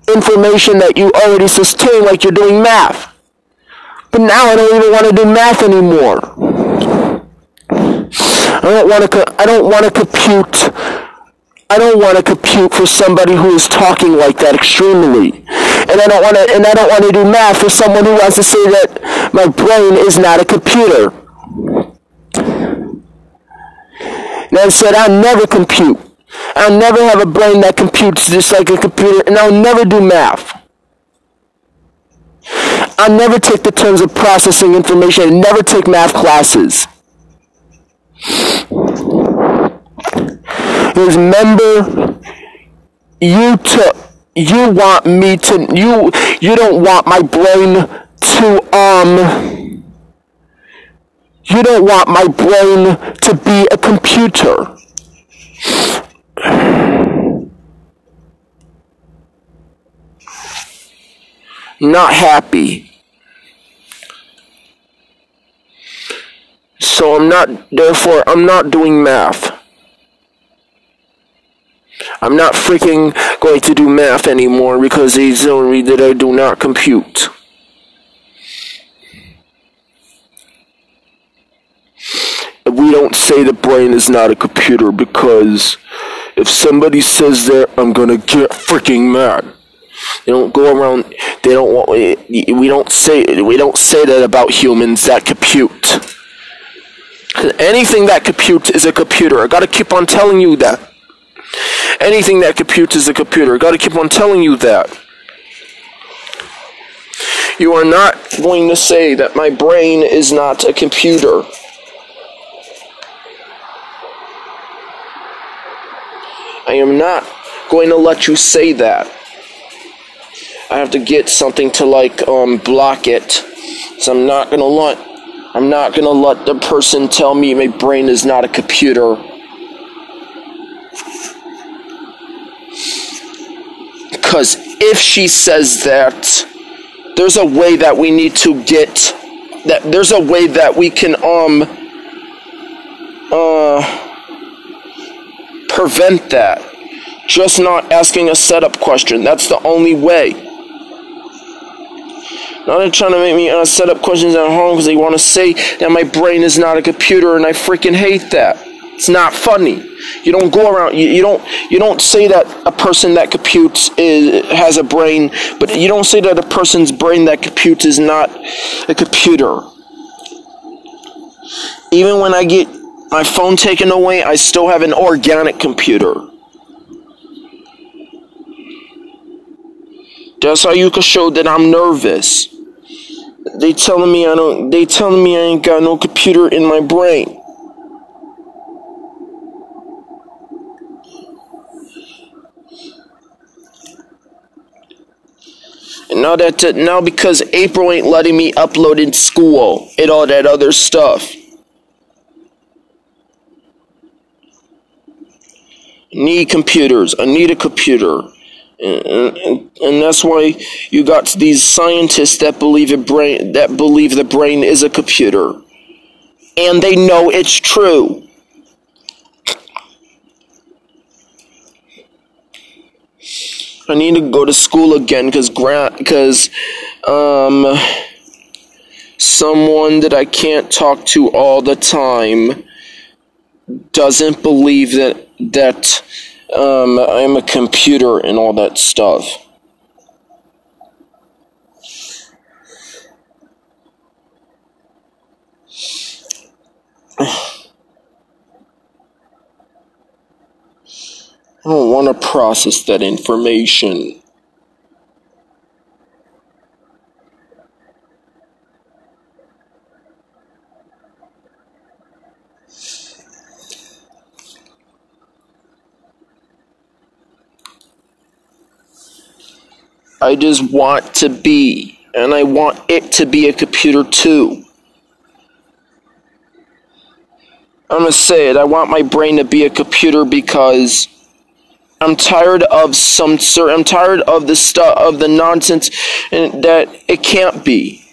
information 0.08 0.80
that 0.80 0.98
you 0.98 1.12
already 1.12 1.48
sustain 1.48 2.06
like 2.06 2.24
you're 2.24 2.32
doing 2.32 2.64
math. 2.64 3.14
But 4.12 4.22
now 4.22 4.46
I 4.46 4.56
don't 4.56 4.76
even 4.76 4.92
want 4.92 5.06
to 5.10 5.14
do 5.14 5.26
math 5.26 5.62
anymore. 5.62 6.69
I 8.62 8.72
don't 8.72 8.90
want 8.90 9.12
to. 9.12 9.42
I 9.42 9.46
don't 9.46 9.70
want 9.72 9.86
to 9.86 9.92
compute. 9.92 10.70
I 11.72 11.78
don't 11.78 11.98
want 12.00 12.18
to 12.18 12.24
compute 12.24 12.74
for 12.74 12.86
somebody 12.86 13.34
who 13.34 13.56
is 13.56 13.70
talking 13.70 14.18
like 14.18 14.38
that 14.40 14.56
extremely, 14.56 15.46
and 15.48 16.02
I 16.02 16.08
don't 16.08 16.22
want 16.22 16.36
to. 16.36 16.54
And 16.54 16.66
I 16.66 16.74
don't 16.74 16.90
want 16.90 17.04
to 17.06 17.12
do 17.12 17.24
math 17.24 17.62
for 17.62 17.70
someone 17.70 18.04
who 18.04 18.14
wants 18.14 18.36
to 18.36 18.44
say 18.44 18.64
that 18.66 19.32
my 19.34 19.48
brain 19.48 19.94
is 19.96 20.18
not 20.18 20.42
a 20.42 20.46
computer. 20.46 21.14
And 24.52 24.58
I 24.58 24.68
said 24.68 24.94
I'll 24.94 25.22
never 25.22 25.48
compute. 25.48 25.98
I'll 26.56 26.78
never 26.78 27.02
have 27.08 27.22
a 27.22 27.26
brain 27.26 27.62
that 27.62 27.78
computes 27.78 28.30
just 28.30 28.52
like 28.52 28.70
a 28.70 28.78
computer, 28.78 29.24
and 29.26 29.38
I'll 29.38 29.54
never 29.54 29.86
do 29.86 30.02
math. 30.02 30.60
I'll 32.98 33.16
never 33.16 33.40
take 33.40 33.64
the 33.64 33.72
terms 33.72 34.02
of 34.02 34.14
processing 34.14 34.76
information. 34.76 35.24
I 35.24 35.30
never 35.30 35.64
take 35.64 35.88
math 35.88 36.14
classes. 36.14 36.88
Remember, 40.96 42.20
you 43.22 43.58
took, 43.58 43.96
you 44.36 44.72
want 44.72 45.06
me 45.06 45.38
to, 45.38 45.68
you, 45.74 46.12
you 46.42 46.56
don't 46.56 46.84
want 46.84 47.08
my 47.08 47.22
brain 47.22 47.88
to, 48.22 48.76
um, 48.76 49.84
you 51.46 51.64
don't 51.64 51.86
want 51.86 52.10
my 52.10 52.28
brain 52.28 52.98
to 53.22 53.36
be 53.44 53.68
a 53.72 53.78
computer. 53.78 54.76
Not 61.82 62.14
happy. 62.14 62.89
So 66.80 67.16
I'm 67.18 67.28
not, 67.28 67.70
therefore, 67.70 68.24
I'm 68.28 68.46
not 68.46 68.72
doing 68.72 69.04
math. 69.04 69.60
I'm 72.22 72.36
not 72.36 72.54
freaking 72.54 73.14
going 73.42 73.60
to 73.62 73.74
do 73.76 73.90
math 73.90 74.28
anymore 74.28 74.80
because 74.80 75.16
telling 75.16 75.72
me 75.72 75.82
that 75.84 76.02
I 76.02 76.14
do 76.14 76.34
not 76.34 76.60
compute. 76.60 77.30
We 82.66 82.92
don't 82.92 83.16
say 83.16 83.44
the 83.44 83.54
brain 83.54 83.94
is 83.94 84.10
not 84.10 84.32
a 84.32 84.36
computer 84.36 84.92
because 84.92 85.78
if 86.38 86.48
somebody 86.48 87.02
says 87.02 87.46
that, 87.48 87.70
I'm 87.78 87.92
gonna 87.94 88.18
get 88.18 88.52
freaking 88.52 89.12
mad. 89.12 89.44
They 90.26 90.32
don't 90.32 90.54
go 90.54 90.74
around. 90.74 91.04
They 91.44 91.52
don't 91.52 91.74
want. 91.74 91.90
We 91.90 92.68
don't 92.68 92.90
say. 92.92 93.42
We 93.42 93.58
don't 93.58 93.78
say 93.78 94.06
that 94.06 94.24
about 94.24 94.52
humans 94.52 95.06
that 95.06 95.26
compute. 95.26 96.00
Anything 97.36 98.06
that 98.08 98.24
computes 98.26 98.70
is 98.70 98.86
a 98.86 98.92
computer. 98.92 99.40
I 99.40 99.48
gotta 99.48 99.68
keep 99.68 99.94
on 99.94 100.06
telling 100.06 100.40
you 100.40 100.56
that. 100.58 100.80
Anything 102.00 102.40
that 102.42 102.56
computes 102.56 102.96
is 102.96 103.08
a 103.08 103.14
computer. 103.14 103.56
I 103.56 103.58
gotta 103.58 103.78
keep 103.78 103.96
on 103.96 104.10
telling 104.10 104.42
you 104.42 104.56
that. 104.58 104.98
You 107.60 107.74
are 107.74 107.86
not 107.86 108.18
going 108.38 108.70
to 108.70 108.76
say 108.76 109.16
that 109.16 109.36
my 109.36 109.50
brain 109.50 110.02
is 110.02 110.32
not 110.32 110.64
a 110.64 110.72
computer. 110.72 111.44
I 116.66 116.74
am 116.74 116.98
not 116.98 117.28
going 117.70 117.90
to 117.90 117.98
let 117.98 118.28
you 118.28 118.36
say 118.36 118.74
that. 118.74 119.08
I 120.72 120.78
have 120.78 120.92
to 120.92 121.00
get 121.00 121.28
something 121.28 121.72
to 121.72 121.86
like 121.86 122.28
um, 122.28 122.58
block 122.58 123.08
it. 123.08 123.32
So 124.00 124.12
I'm 124.18 124.28
not 124.28 124.52
gonna 124.52 124.64
let 124.64 125.09
I'm 125.60 125.70
not 125.70 125.94
gonna 125.94 126.10
let 126.10 126.46
the 126.46 126.56
person 126.56 127.10
tell 127.10 127.36
me 127.36 127.54
my 127.54 127.68
brain 127.68 128.08
is 128.08 128.24
not 128.26 128.46
a 128.46 128.48
computer. 128.48 129.16
Because 134.10 134.56
if 134.80 134.98
she 134.98 135.28
says 135.28 135.84
that, 135.84 136.46
there's 137.18 137.36
a 137.36 137.46
way 137.46 137.76
that 137.76 137.98
we 137.98 138.10
need 138.10 138.38
to 138.38 138.64
get 138.64 139.14
that 139.66 139.82
there's 139.92 140.14
a 140.14 140.20
way 140.22 140.48
that 140.48 140.78
we 140.78 140.90
can 140.90 141.16
um 141.16 141.64
uh 143.30 143.82
prevent 145.68 146.30
that. 146.30 146.62
Just 147.28 147.60
not 147.60 147.92
asking 147.92 148.30
a 148.30 148.36
setup 148.36 148.80
question. 148.80 149.26
That's 149.26 149.50
the 149.50 149.62
only 149.68 149.94
way. 149.94 150.49
Now 152.70 152.78
they're 152.78 152.92
trying 152.92 153.14
to 153.14 153.18
make 153.18 153.36
me 153.36 153.50
uh, 153.50 153.66
set 153.66 153.90
up 153.90 154.04
questions 154.04 154.36
at 154.36 154.48
home 154.48 154.76
because 154.76 154.86
they 154.86 154.96
want 154.96 155.14
to 155.14 155.20
say 155.20 155.54
that 155.54 155.90
my 155.90 156.04
brain 156.04 156.44
is 156.44 156.60
not 156.60 156.78
a 156.78 156.84
computer, 156.84 157.36
and 157.36 157.44
I 157.44 157.52
freaking 157.52 157.96
hate 157.96 158.30
that. 158.30 158.62
It's 158.94 159.10
not 159.10 159.34
funny. 159.34 159.84
You 160.22 160.32
don't 160.32 160.54
go 160.54 160.72
around. 160.72 160.96
You, 160.96 161.08
you 161.08 161.24
don't. 161.24 161.44
You 161.72 161.80
don't 161.80 162.00
say 162.00 162.28
that 162.28 162.46
a 162.68 162.72
person 162.72 163.16
that 163.16 163.32
computes 163.32 163.90
is 163.98 164.46
has 164.52 164.78
a 164.78 164.84
brain, 164.84 165.32
but 165.60 165.76
you 165.80 165.88
don't 165.88 166.04
say 166.04 166.22
that 166.22 166.38
a 166.38 166.44
person's 166.44 166.92
brain 166.92 167.26
that 167.26 167.42
computes 167.42 167.86
is 167.86 167.98
not 167.98 168.30
a 168.88 168.94
computer. 168.94 169.62
Even 171.92 172.20
when 172.20 172.36
I 172.36 172.44
get 172.44 172.68
my 173.10 173.24
phone 173.24 173.56
taken 173.56 173.90
away, 173.90 174.22
I 174.22 174.36
still 174.36 174.68
have 174.68 174.84
an 174.84 174.94
organic 174.94 175.58
computer. 175.58 176.14
That's 180.40 180.64
how 180.64 180.72
you 180.72 180.92
can 180.92 181.02
show 181.02 181.32
that 181.32 181.48
I'm 181.48 181.72
nervous. 181.72 182.59
They 183.60 183.74
telling 183.74 184.12
me 184.12 184.28
I 184.28 184.36
don't. 184.36 184.70
They 184.70 184.86
telling 184.86 185.24
me 185.24 185.38
I 185.38 185.42
ain't 185.42 185.64
got 185.64 185.84
no 185.84 185.98
computer 185.98 186.48
in 186.48 186.66
my 186.66 186.82
brain. 186.82 187.42
And 196.10 196.22
now 196.22 196.36
that 196.36 196.76
now 196.76 197.02
because 197.02 197.42
April 197.54 197.92
ain't 197.92 198.08
letting 198.08 198.36
me 198.36 198.52
upload 198.54 199.00
in 199.00 199.14
school 199.14 199.90
and 199.98 200.10
all 200.10 200.26
that 200.28 200.46
other 200.46 200.72
stuff. 200.72 201.36
Need 206.12 206.50
computers. 206.50 207.16
I 207.20 207.26
need 207.26 207.52
a 207.52 207.56
computer. 207.56 208.22
And, 208.82 209.06
and, 209.06 209.72
and, 209.82 210.02
that's 210.02 210.24
why 210.24 210.56
you 210.90 211.04
got 211.04 211.28
these 211.34 211.62
scientists 211.62 212.38
that 212.38 212.60
believe 212.60 212.92
a 212.92 212.98
brain 212.98 213.52
that 213.52 213.76
believe 213.76 214.16
the 214.16 214.24
brain 214.24 214.64
is 214.64 214.84
a 214.84 214.90
computer. 214.90 215.54
And 216.56 216.82
they 216.82 216.96
know 216.96 217.30
it's 217.30 217.54
true. 217.54 218.26
I 223.90 223.96
need 223.96 224.16
to 224.16 224.30
go 224.30 224.46
to 224.46 224.54
school 224.54 224.94
again 224.94 225.26
because 225.26 225.50
grant 225.50 225.98
because 225.98 226.50
um 227.06 227.66
someone 229.18 230.00
that 230.02 230.14
I 230.14 230.26
can't 230.26 230.72
talk 230.72 231.06
to 231.08 231.30
all 231.32 231.62
the 231.62 231.76
time 231.76 232.64
doesn't 233.92 234.42
believe 234.42 234.94
that 234.94 235.28
that 235.40 236.04
um, 236.56 237.00
I'm 237.00 237.38
a 237.38 237.42
computer 237.42 238.20
and 238.20 238.38
all 238.38 238.54
that 238.54 238.78
stuff. 238.78 239.26
I 247.20 247.62
don't 251.66 251.92
want 251.92 252.22
to 252.22 252.28
process 252.28 252.84
that 252.86 253.02
information. 253.02 254.19
I 270.22 270.36
just 270.36 270.72
want 270.72 271.16
to 271.16 271.30
be, 271.30 272.00
and 272.14 272.34
I 272.34 272.44
want 272.44 272.80
it 272.90 273.12
to 273.14 273.26
be 273.26 273.48
a 273.48 273.54
computer 273.54 274.04
too. 274.04 274.66
I'm 277.90 278.00
gonna 278.00 278.12
say 278.12 278.50
it. 278.50 278.58
I 278.58 278.66
want 278.66 278.90
my 278.90 279.02
brain 279.02 279.38
to 279.38 279.44
be 279.44 279.66
a 279.66 279.70
computer 279.70 280.26
because 280.26 281.08
I'm 282.02 282.16
tired 282.16 282.64
of 282.64 282.96
some 282.96 283.40
sir. 283.40 283.72
I'm 283.72 283.84
tired 283.84 284.22
of 284.22 284.46
the 284.46 284.56
stuff 284.56 284.98
of 284.98 285.20
the 285.20 285.28
nonsense, 285.28 285.90
and 286.32 286.64
that 286.64 286.88
it 287.08 287.24
can't 287.24 287.64
be. 287.64 288.06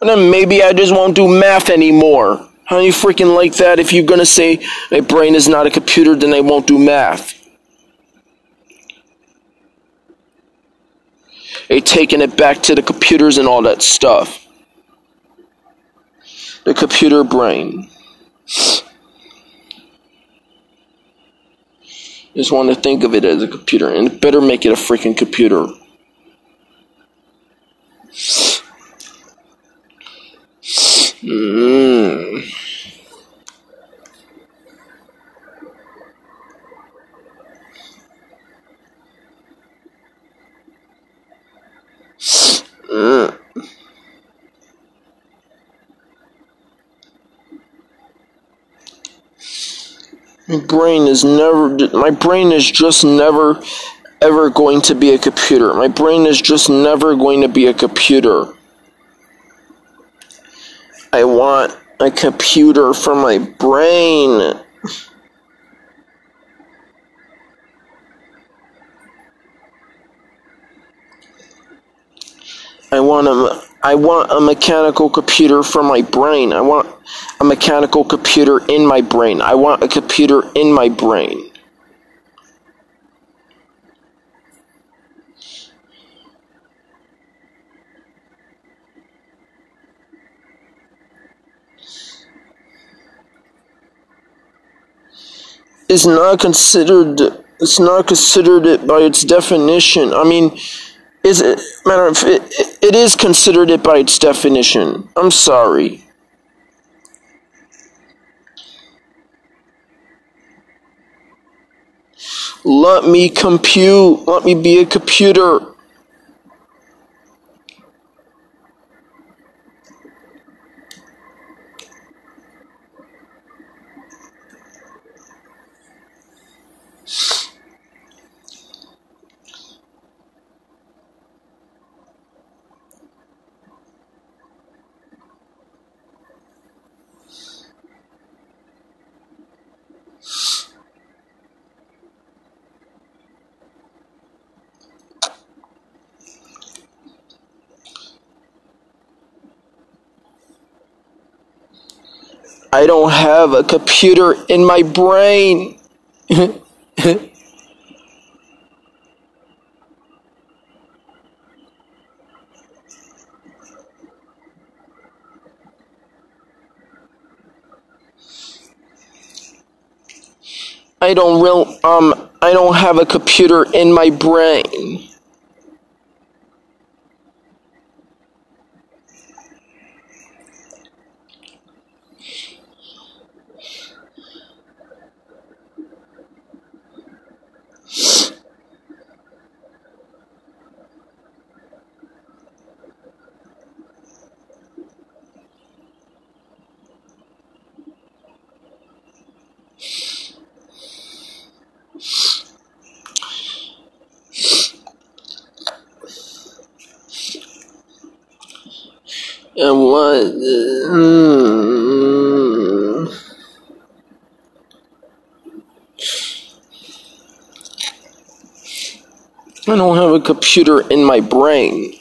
And 0.00 0.10
then 0.10 0.30
maybe 0.30 0.62
I 0.62 0.72
just 0.72 0.92
won't 0.92 1.14
do 1.14 1.28
math 1.28 1.70
anymore. 1.70 2.48
How 2.64 2.78
you 2.78 2.92
freaking 2.92 3.34
like 3.34 3.56
that? 3.56 3.78
If 3.78 3.92
you're 3.92 4.06
gonna 4.06 4.24
say 4.24 4.64
my 4.90 5.00
brain 5.00 5.34
is 5.34 5.48
not 5.48 5.66
a 5.66 5.70
computer, 5.70 6.14
then 6.14 6.32
I 6.32 6.40
won't 6.40 6.66
do 6.66 6.78
math. 6.78 7.34
They 11.68 11.80
taking 11.80 12.20
it 12.20 12.36
back 12.36 12.62
to 12.64 12.74
the 12.74 12.82
computers 12.82 13.38
and 13.38 13.48
all 13.48 13.62
that 13.62 13.82
stuff. 13.82 14.46
The 16.64 16.74
computer 16.74 17.24
brain. 17.24 17.90
Just 22.34 22.50
want 22.50 22.68
to 22.70 22.74
think 22.74 23.04
of 23.04 23.14
it 23.14 23.24
as 23.24 23.42
a 23.42 23.48
computer, 23.48 23.90
and 23.90 24.20
better 24.20 24.40
make 24.40 24.64
it 24.64 24.72
a 24.72 24.76
freaking 24.76 25.16
computer. 25.16 25.66
Mm. 31.22 31.73
My 50.54 50.60
brain 50.66 51.08
is 51.08 51.24
never. 51.24 51.76
My 51.92 52.10
brain 52.10 52.52
is 52.52 52.70
just 52.70 53.04
never, 53.04 53.60
ever 54.20 54.50
going 54.50 54.82
to 54.82 54.94
be 54.94 55.10
a 55.10 55.18
computer. 55.18 55.74
My 55.74 55.88
brain 55.88 56.26
is 56.26 56.40
just 56.40 56.70
never 56.70 57.16
going 57.16 57.40
to 57.40 57.48
be 57.48 57.66
a 57.66 57.74
computer. 57.74 58.46
I 61.12 61.24
want 61.24 61.76
a 61.98 62.08
computer 62.08 62.94
for 62.94 63.16
my 63.16 63.38
brain. 63.38 64.60
I 72.92 73.00
want 73.00 73.26
a, 73.26 73.63
I 73.84 73.94
want 73.94 74.30
a 74.30 74.40
mechanical 74.40 75.10
computer 75.10 75.62
for 75.62 75.82
my 75.82 76.00
brain. 76.00 76.54
I 76.54 76.62
want 76.62 76.88
a 77.38 77.44
mechanical 77.44 78.02
computer 78.02 78.64
in 78.66 78.86
my 78.86 79.02
brain. 79.02 79.42
I 79.42 79.54
want 79.54 79.82
a 79.82 79.88
computer 79.88 80.50
in 80.54 80.72
my 80.72 80.88
brain. 80.88 81.50
Is 95.90 96.06
not 96.06 96.40
considered. 96.40 97.20
It's 97.60 97.78
not 97.78 98.08
considered 98.08 98.64
it 98.64 98.86
by 98.86 99.00
its 99.00 99.22
definition. 99.24 100.14
I 100.14 100.24
mean, 100.24 100.58
is 101.24 101.40
it 101.40 101.60
matter 101.86 102.06
of 102.06 102.22
it, 102.24 102.42
it 102.82 102.94
is 102.94 103.16
considered 103.16 103.70
it 103.70 103.82
by 103.82 103.98
its 103.98 104.18
definition. 104.18 105.08
I'm 105.16 105.30
sorry. 105.30 106.04
Let 112.64 113.04
me 113.04 113.28
compute. 113.28 114.26
Let 114.26 114.44
me 114.44 114.54
be 114.54 114.80
a 114.80 114.86
computer. 114.86 115.73
I 152.74 152.86
don't 152.86 153.12
have 153.12 153.52
a 153.52 153.62
computer 153.62 154.34
in 154.48 154.64
my 154.64 154.82
brain. 154.82 155.78
I 171.00 171.14
don't 171.14 171.40
real 171.40 171.78
um 171.84 172.28
I 172.42 172.52
don't 172.52 172.74
have 172.74 172.98
a 172.98 173.06
computer 173.06 173.72
in 173.72 173.92
my 173.92 174.10
brain. 174.10 175.13
And 209.56 209.80
what? 209.84 210.26
Mm, 210.90 211.44
I 219.68 219.76
don't 219.76 219.96
have 219.96 220.10
a 220.10 220.20
computer 220.20 220.80
in 220.90 221.04
my 221.04 221.20
brain. 221.20 221.94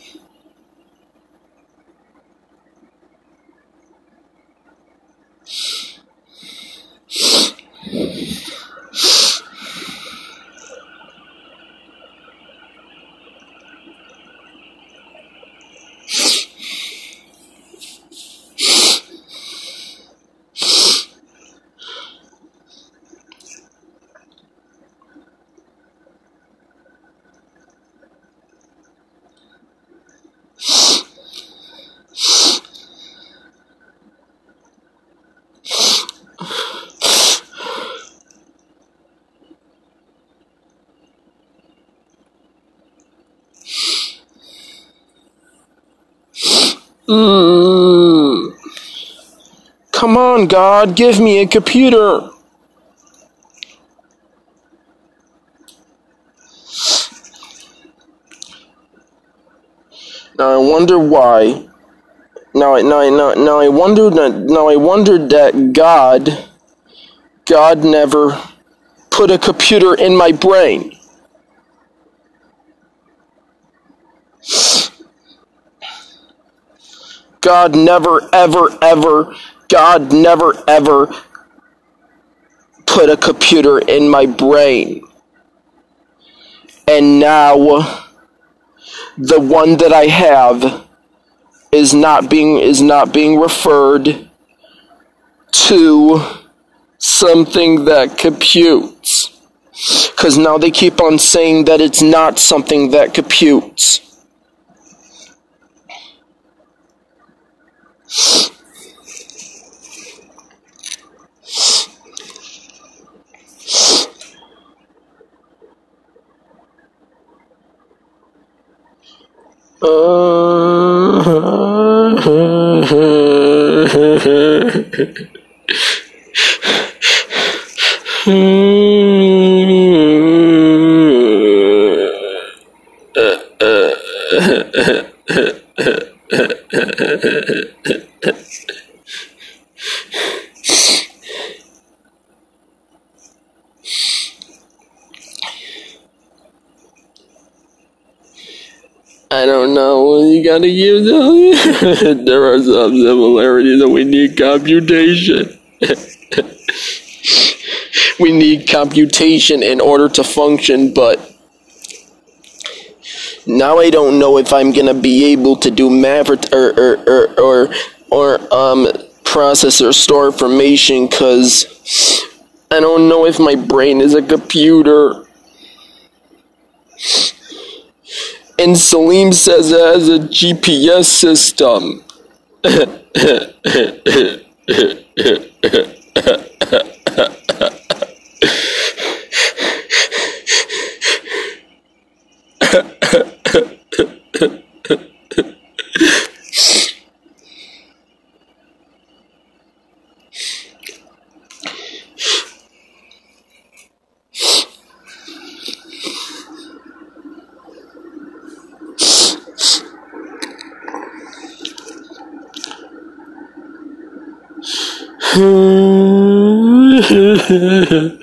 Mm. 47.07 48.53
Come 49.91 50.17
on, 50.17 50.47
God, 50.85 50.97
give 50.97 51.17
me 51.17 51.41
a 51.41 51.47
computer. 51.47 52.29
Now 60.37 60.49
I 60.49 60.57
wonder 60.57 60.99
why. 60.99 61.69
Now, 62.53 62.75
I 62.75 62.81
now, 62.81 63.09
now, 63.09 63.33
now 63.33 63.59
I 63.61 63.69
wondered. 63.69 64.13
Now 64.49 64.67
I 64.67 64.75
wondered 64.75 65.29
that 65.29 65.71
God, 65.71 66.49
God 67.45 67.85
never 67.85 68.37
put 69.09 69.31
a 69.31 69.37
computer 69.37 69.93
in 69.93 70.17
my 70.17 70.33
brain. 70.33 70.97
God 77.39 77.73
never, 77.73 78.29
ever, 78.33 78.77
ever, 78.81 79.33
God 79.73 80.13
never, 80.13 80.53
ever 80.67 81.11
put 82.85 83.09
a 83.09 83.17
computer 83.17 83.79
in 83.79 84.07
my 84.07 84.27
brain. 84.27 85.01
And 86.87 87.19
now 87.19 87.55
the 89.17 89.39
one 89.39 89.77
that 89.77 89.91
I 89.91 90.05
have 90.05 90.85
is 91.71 91.91
not 91.91 92.29
being 92.29 92.59
is 92.59 92.83
not 92.83 93.11
being 93.11 93.39
referred 93.39 94.29
to 95.51 96.21
something 96.99 97.85
that 97.85 98.15
computes. 98.15 99.41
Cuz 100.15 100.37
now 100.37 100.59
they 100.59 100.69
keep 100.69 101.01
on 101.01 101.17
saying 101.17 101.65
that 101.65 101.81
it's 101.81 102.03
not 102.03 102.37
something 102.37 102.91
that 102.91 103.15
computes. 103.15 104.12
Uh-uh. 119.83 120.23
I 149.33 149.45
don't 149.47 149.73
know. 149.73 150.21
You 150.29 150.43
gotta 150.43 150.69
use 150.69 151.07
them. 151.07 151.53
there 152.25 152.53
are 152.53 152.61
some 152.61 152.91
similarities 152.91 153.81
and 153.81 153.91
we 153.91 154.03
need 154.03 154.37
computation. 154.37 155.57
we 158.19 158.31
need 158.31 158.69
computation 158.69 159.63
in 159.63 159.81
order 159.81 160.07
to 160.09 160.23
function, 160.23 160.93
but 160.93 161.35
now 163.47 163.79
I 163.79 163.89
don't 163.89 164.19
know 164.19 164.37
if 164.37 164.53
I'm 164.53 164.71
gonna 164.71 164.93
be 164.93 165.31
able 165.31 165.55
to 165.57 165.71
do 165.71 165.89
math 165.89 166.29
or 166.53 166.53
or 166.53 166.99
or 167.09 167.33
or, 167.39 167.73
or 168.11 168.35
um 168.53 168.85
processor 169.23 169.95
store 169.95 170.27
information 170.27 171.07
because 171.07 171.65
I 172.69 172.79
don't 172.79 173.09
know 173.09 173.25
if 173.25 173.39
my 173.39 173.55
brain 173.55 173.99
is 173.99 174.13
a 174.13 174.21
computer. 174.21 175.25
And 178.59 178.77
Salim 178.77 179.33
says 179.33 179.71
it 179.71 179.79
has 179.79 180.09
a 180.09 180.19
GPS 180.19 181.05
system. 181.05 182.03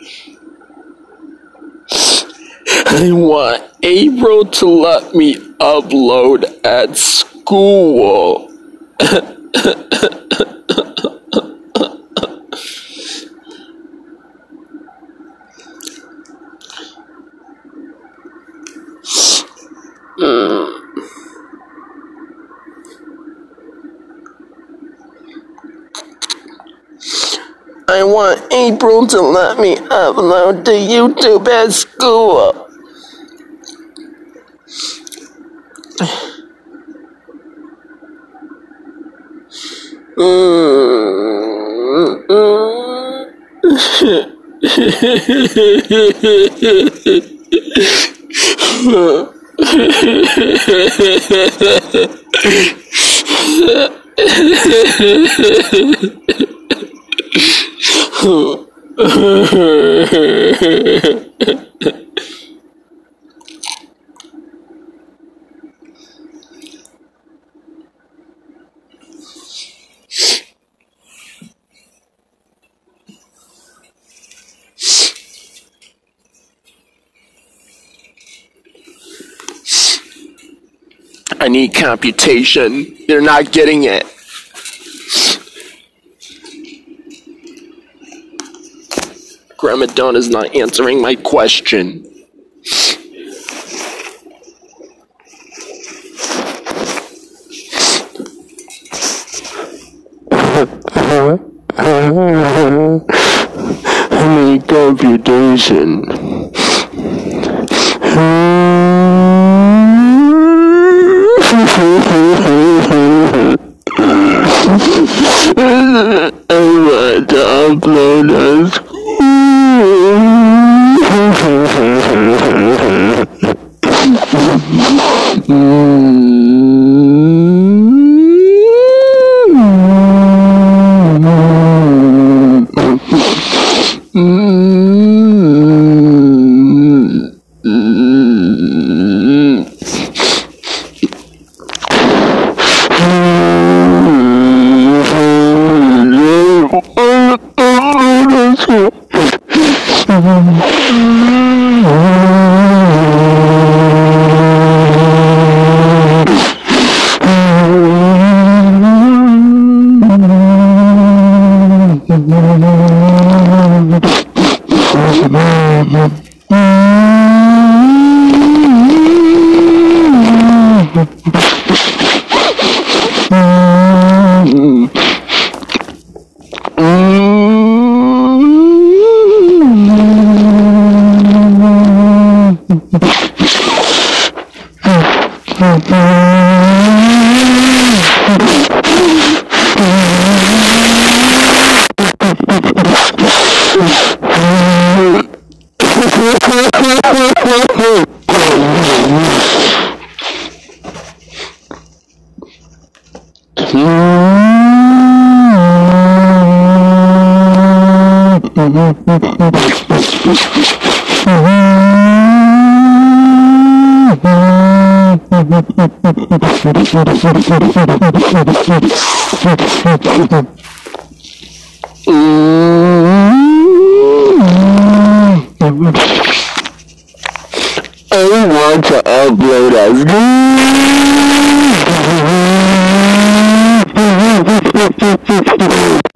I 2.87 3.13
want 3.13 3.63
April 3.83 4.47
to 4.47 4.67
let 4.67 5.15
me 5.15 5.35
upload 5.59 6.65
at 6.65 6.97
school. 6.97 8.51
I 27.93 28.05
want 28.05 28.53
April 28.53 29.05
to 29.09 29.21
let 29.21 29.59
me 29.59 29.75
upload 29.75 30.65
to 30.67 30.71
YouTube 30.71 31.49
at 31.49 31.73
school. 31.73 32.69
I 58.23 58.27
need 81.49 81.73
computation. 81.75 82.99
They're 83.09 83.23
not 83.23 83.51
getting 83.51 83.85
it. 83.85 84.20
Grandma 89.61 89.85
is 90.17 90.31
not 90.31 90.57
answering 90.57 91.03
my 91.03 91.15
question. 91.17 92.07
Computation. 104.67 106.05
I 115.59 116.61
want 116.87 117.29
to 117.29 117.37
upload 117.37 118.31
a 118.31 118.90
I 119.81 120.20
want 228.51 228.85
to 228.85 229.03
upload 229.05 229.73
And 235.61 236.10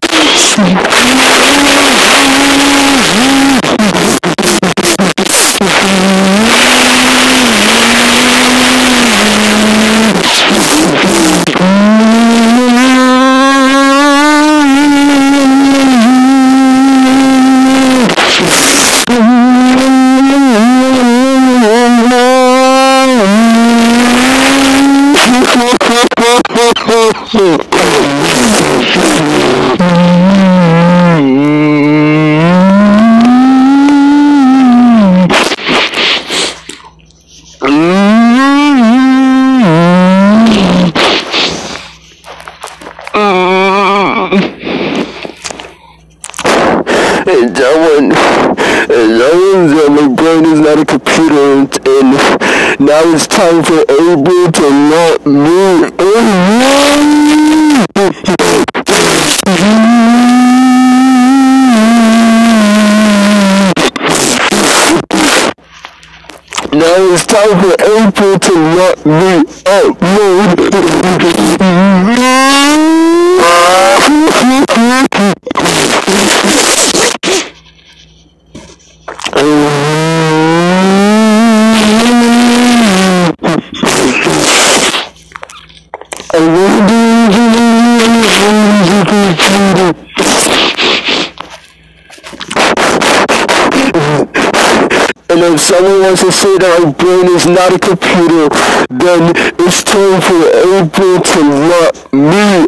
Now 66.74 67.14
it's 67.14 67.24
time 67.24 67.60
for 67.60 67.74
April 67.84 68.36
to 68.36 68.52
let 68.74 69.06
me 69.06 69.44
upload. 69.62 70.64
That 96.58 96.80
my 96.82 96.92
brain 96.92 97.26
is 97.34 97.46
not 97.46 97.72
a 97.72 97.78
computer, 97.78 98.48
then 98.90 99.32
it's 99.58 99.82
time 99.82 100.20
for 100.20 100.46
April 100.78 101.20
to 101.20 101.40
let 101.70 102.12
me! 102.12 102.66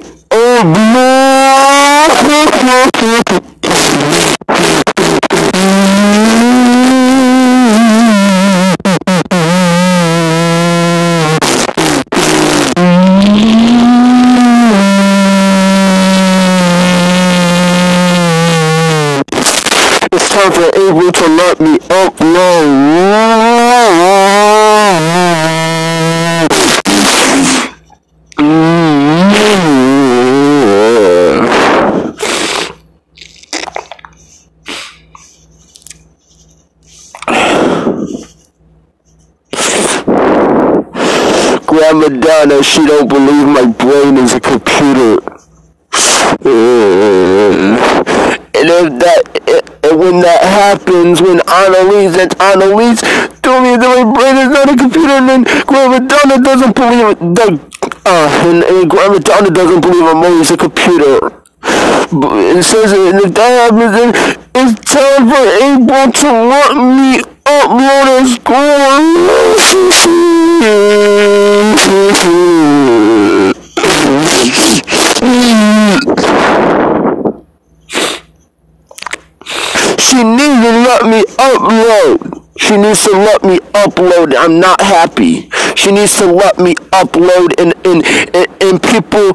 It's 20.12 20.29
time 20.31 20.53
for 20.53 20.68
April 20.75 21.12
to 21.12 21.27
let 21.29 21.61
me 21.61 21.79
upload. 21.88 22.87
Donna, 42.48 42.62
she 42.62 42.87
don't 42.87 43.09
believe 43.09 43.48
my 43.48 43.66
brain 43.66 44.16
is 44.18 44.32
a 44.35 44.40
computer. 44.40 45.18
And 48.54 48.70
if 48.70 48.98
that, 49.02 49.22
and 49.82 49.98
when 49.98 50.20
that 50.20 50.42
happens, 50.42 51.20
when 51.20 51.40
Annalise 51.48 52.16
and 52.16 52.35
Annalise 52.40 53.00
told 53.42 53.62
me 53.64 53.76
that 53.76 53.90
my 53.90 54.04
brain 54.14 54.37
is 54.38 54.48
not 54.48 54.70
a 54.70 54.76
computer, 54.76 55.12
and 55.18 55.28
then 55.28 55.42
Grandma 55.66 55.98
Donna 55.98 56.38
doesn't 56.42 56.74
believe 56.74 57.18
the, 57.35 57.59
uh, 58.06 58.28
and, 58.46 58.62
and 58.62 58.90
Grandma 58.90 59.18
Donna 59.18 59.50
doesn't 59.50 59.80
believe 59.80 60.04
I'm 60.04 60.22
always 60.22 60.50
a 60.50 60.56
computer. 60.56 61.42
It 61.62 62.62
says, 62.62 62.92
and 62.92 63.18
if 63.20 63.35
that 63.35 63.70
happens, 63.70 63.92
then 63.92 64.14
it's 64.54 64.78
time 64.87 65.28
for 65.28 65.46
April 65.66 66.12
to 66.12 66.30
let 66.46 66.76
me 66.78 67.22
upload 67.44 68.06
a 68.14 68.26
score. 68.30 69.16
She 71.76 71.84
needs 80.24 80.62
to 80.62 80.72
let 80.86 81.04
me 81.04 81.22
upload. 81.36 82.42
She 82.58 82.76
needs 82.78 83.04
to 83.04 83.10
let 83.12 83.44
me 83.44 83.58
upload. 83.74 84.34
I'm 84.38 84.58
not 84.58 84.80
happy. 84.80 85.51
She 85.74 85.92
needs 85.92 86.16
to 86.16 86.26
let 86.26 86.59
me 86.59 86.74
upload 86.92 87.53
and 87.61 87.74
and, 87.84 88.05
and, 88.34 88.62
and 88.62 88.82
people 88.82 89.32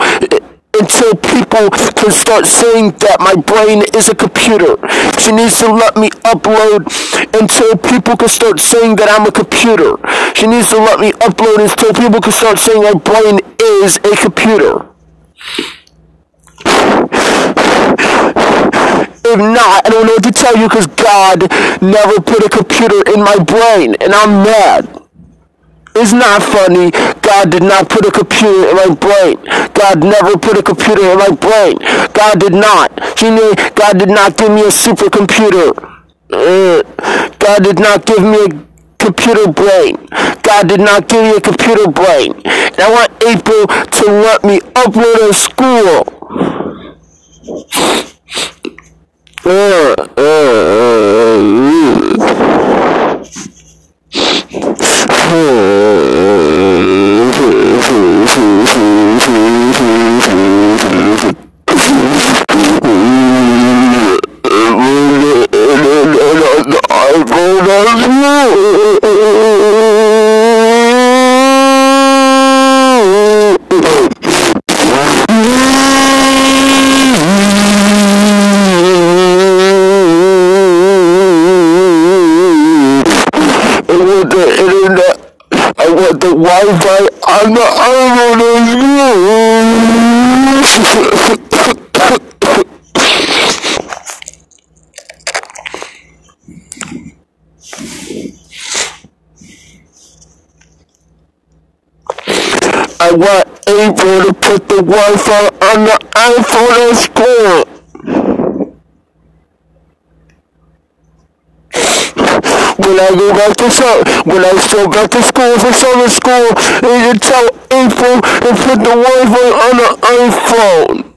until 0.82 1.14
people 1.14 1.70
can 1.70 2.10
start 2.10 2.46
saying 2.46 2.98
that 3.06 3.22
my 3.22 3.36
brain 3.38 3.86
is 3.94 4.10
a 4.10 4.16
computer. 4.16 4.82
She 5.22 5.32
needs 5.32 5.60
to 5.62 5.70
let 5.70 5.96
me 5.96 6.10
upload 6.26 6.90
until 7.38 7.78
people 7.78 8.18
can 8.18 8.30
start 8.30 8.60
saying 8.60 8.96
that 8.98 9.06
I'm 9.14 9.28
a 9.30 9.32
computer. 9.32 10.02
She 10.34 10.48
needs 10.48 10.70
to 10.74 10.78
let 10.82 11.00
me 11.00 11.12
upload 11.22 11.62
until 11.62 11.94
people 11.94 12.20
can 12.20 12.34
start 12.34 12.58
saying 12.58 12.82
my 12.82 12.98
brain 12.98 13.40
is 13.62 13.98
a 14.02 14.18
computer. 14.18 14.90
If 19.24 19.38
not, 19.38 19.86
I 19.86 19.90
don't 19.90 20.08
know 20.08 20.18
what 20.18 20.24
to 20.24 20.32
tell 20.32 20.58
you 20.58 20.68
because 20.68 20.88
God 20.88 21.46
never 21.82 22.20
put 22.22 22.44
a 22.44 22.50
computer 22.50 23.06
in 23.14 23.22
my 23.22 23.38
brain 23.38 23.94
and 24.02 24.14
I'm 24.14 24.44
mad. 24.44 25.01
It's 25.96 26.14
not 26.14 26.42
funny. 26.42 26.92
God 27.22 27.52
did 27.52 27.64
not 27.64 27.90
put 27.90 28.06
a 28.06 28.12
computer 28.12 28.70
in 28.70 28.76
my 28.76 28.96
brain. 28.96 29.38
God 29.74 30.04
never 30.04 30.38
put 30.38 30.58
a 30.58 30.64
computer 30.64 31.04
in 31.12 31.18
my 31.20 31.30
brain. 31.36 31.78
God 32.14 32.40
did 32.40 32.54
not. 32.54 32.92
She 33.20 33.30
knew 33.30 33.54
God 33.76 34.00
did 34.00 34.10
not 34.10 34.38
give 34.38 34.52
me 34.52 34.62
a 34.62 34.72
supercomputer. 34.72 35.76
Uh, 36.32 36.84
God 37.40 37.64
did 37.64 37.80
not 37.80 38.06
give 38.06 38.24
me 38.24 38.46
a 38.46 38.50
computer 38.98 39.52
brain. 39.52 39.98
God 40.44 40.70
did 40.70 40.80
not 40.80 41.10
give 41.10 41.24
me 41.24 41.36
a 41.36 41.42
computer 41.42 41.90
brain. 41.92 42.34
And 42.46 42.80
I 42.80 42.92
want 42.92 43.12
April 43.24 43.68
to 43.68 44.06
let 44.12 44.44
me 44.46 44.60
upload 44.74 45.30
at 45.30 45.36
school. 45.36 46.06
Uh, 49.44 49.96
uh, 50.18 51.32
Wi-Fi 54.52 55.11
哦 55.34 55.38
哦 56.28 56.31
Wi-Fi 105.02 105.46
on 105.74 105.86
the 105.86 105.98
iPhone 106.14 106.78
at 106.78 106.96
school. 106.96 107.66
when 112.78 113.00
I 113.00 113.10
go 113.16 113.32
back 113.34 113.58
to 113.58 113.72
summer, 113.72 114.04
when 114.26 114.46
I 114.46 114.54
still 114.58 114.88
back 114.90 115.10
to 115.12 115.24
school 115.24 115.58
for 115.58 115.74
summer 115.74 116.08
school, 116.08 116.50
and 116.88 117.06
you 117.06 117.14
tell 117.20 117.50
April 117.72 118.22
to 118.22 118.50
put 118.62 118.78
the 118.78 118.94
Wi-Fi 118.94 119.50
on 119.66 119.78
the 119.82 119.90
iPhone. 120.22 121.12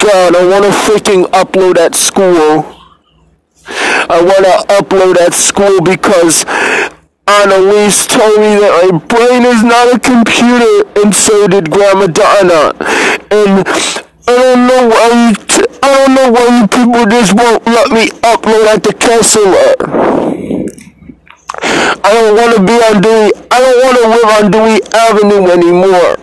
God, 0.00 0.34
I 0.34 0.44
want 0.48 0.64
to 0.64 0.70
freaking 0.70 1.24
upload 1.26 1.76
at 1.76 1.94
school. 1.94 2.79
I 4.10 4.22
want 4.22 4.44
to 4.44 4.56
upload 4.74 5.16
at 5.18 5.34
school 5.34 5.80
because 5.80 6.44
Annalise 7.26 8.06
told 8.06 8.40
me 8.42 8.58
that 8.58 8.72
my 8.90 8.98
brain 9.06 9.46
is 9.46 9.62
not 9.62 9.94
a 9.94 9.98
computer, 10.02 10.82
and 11.00 11.14
so 11.14 11.46
did 11.46 11.70
Grandma 11.70 12.06
Donna. 12.08 12.74
And 13.30 13.62
I 14.26 14.34
don't 14.34 14.66
know 14.66 14.88
why 14.90 15.06
you 15.14 15.34
t- 15.34 15.66
I 15.82 15.88
don't 15.94 16.14
know 16.14 16.30
why 16.32 16.46
you 16.58 16.66
people 16.66 17.06
just 17.06 17.34
won't 17.34 17.64
let 17.66 17.90
me 17.90 18.08
upload 18.26 18.66
at 18.66 18.82
the 18.82 18.92
Kessler. 18.94 19.78
I 22.02 22.10
don't 22.14 22.34
want 22.34 22.56
to 22.56 22.62
be 22.66 22.76
on 22.82 23.00
Dewey. 23.00 23.30
I 23.50 23.58
don't 23.60 23.78
want 23.84 23.96
to 23.98 24.06
live 24.10 24.30
on 24.38 24.50
Dewey 24.50 24.78
Avenue 24.94 25.50
anymore. 25.50 26.16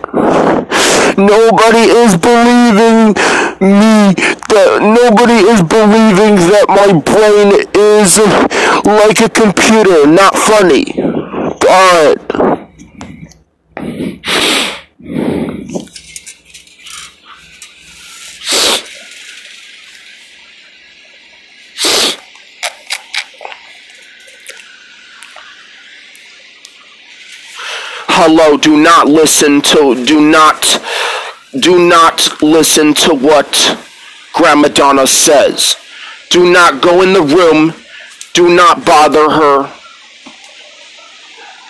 Nobody 1.16 1.84
is 2.04 2.16
believing 2.16 3.16
me 3.60 4.14
that 4.48 4.80
nobody 4.80 5.34
is 5.34 5.62
believing 5.62 6.36
that 6.50 6.66
my 6.68 6.92
brain 7.00 7.66
is 7.74 8.18
like 8.84 9.20
a 9.20 9.28
computer, 9.28 10.06
not 10.06 10.34
funny. 10.36 10.84
God. 11.60 12.58
Hello, 28.20 28.56
do 28.56 28.76
not 28.76 29.06
listen 29.06 29.62
to, 29.62 30.04
do 30.04 30.20
not, 30.20 30.82
do 31.60 31.88
not 31.88 32.42
listen 32.42 32.92
to 32.94 33.14
what 33.14 33.78
Grandma 34.38 34.68
Donna 34.68 35.06
says. 35.06 35.76
Do 36.30 36.50
not 36.50 36.80
go 36.80 37.02
in 37.02 37.12
the 37.12 37.22
room. 37.22 37.74
Do 38.32 38.54
not 38.54 38.86
bother 38.86 39.28
her. 39.28 39.64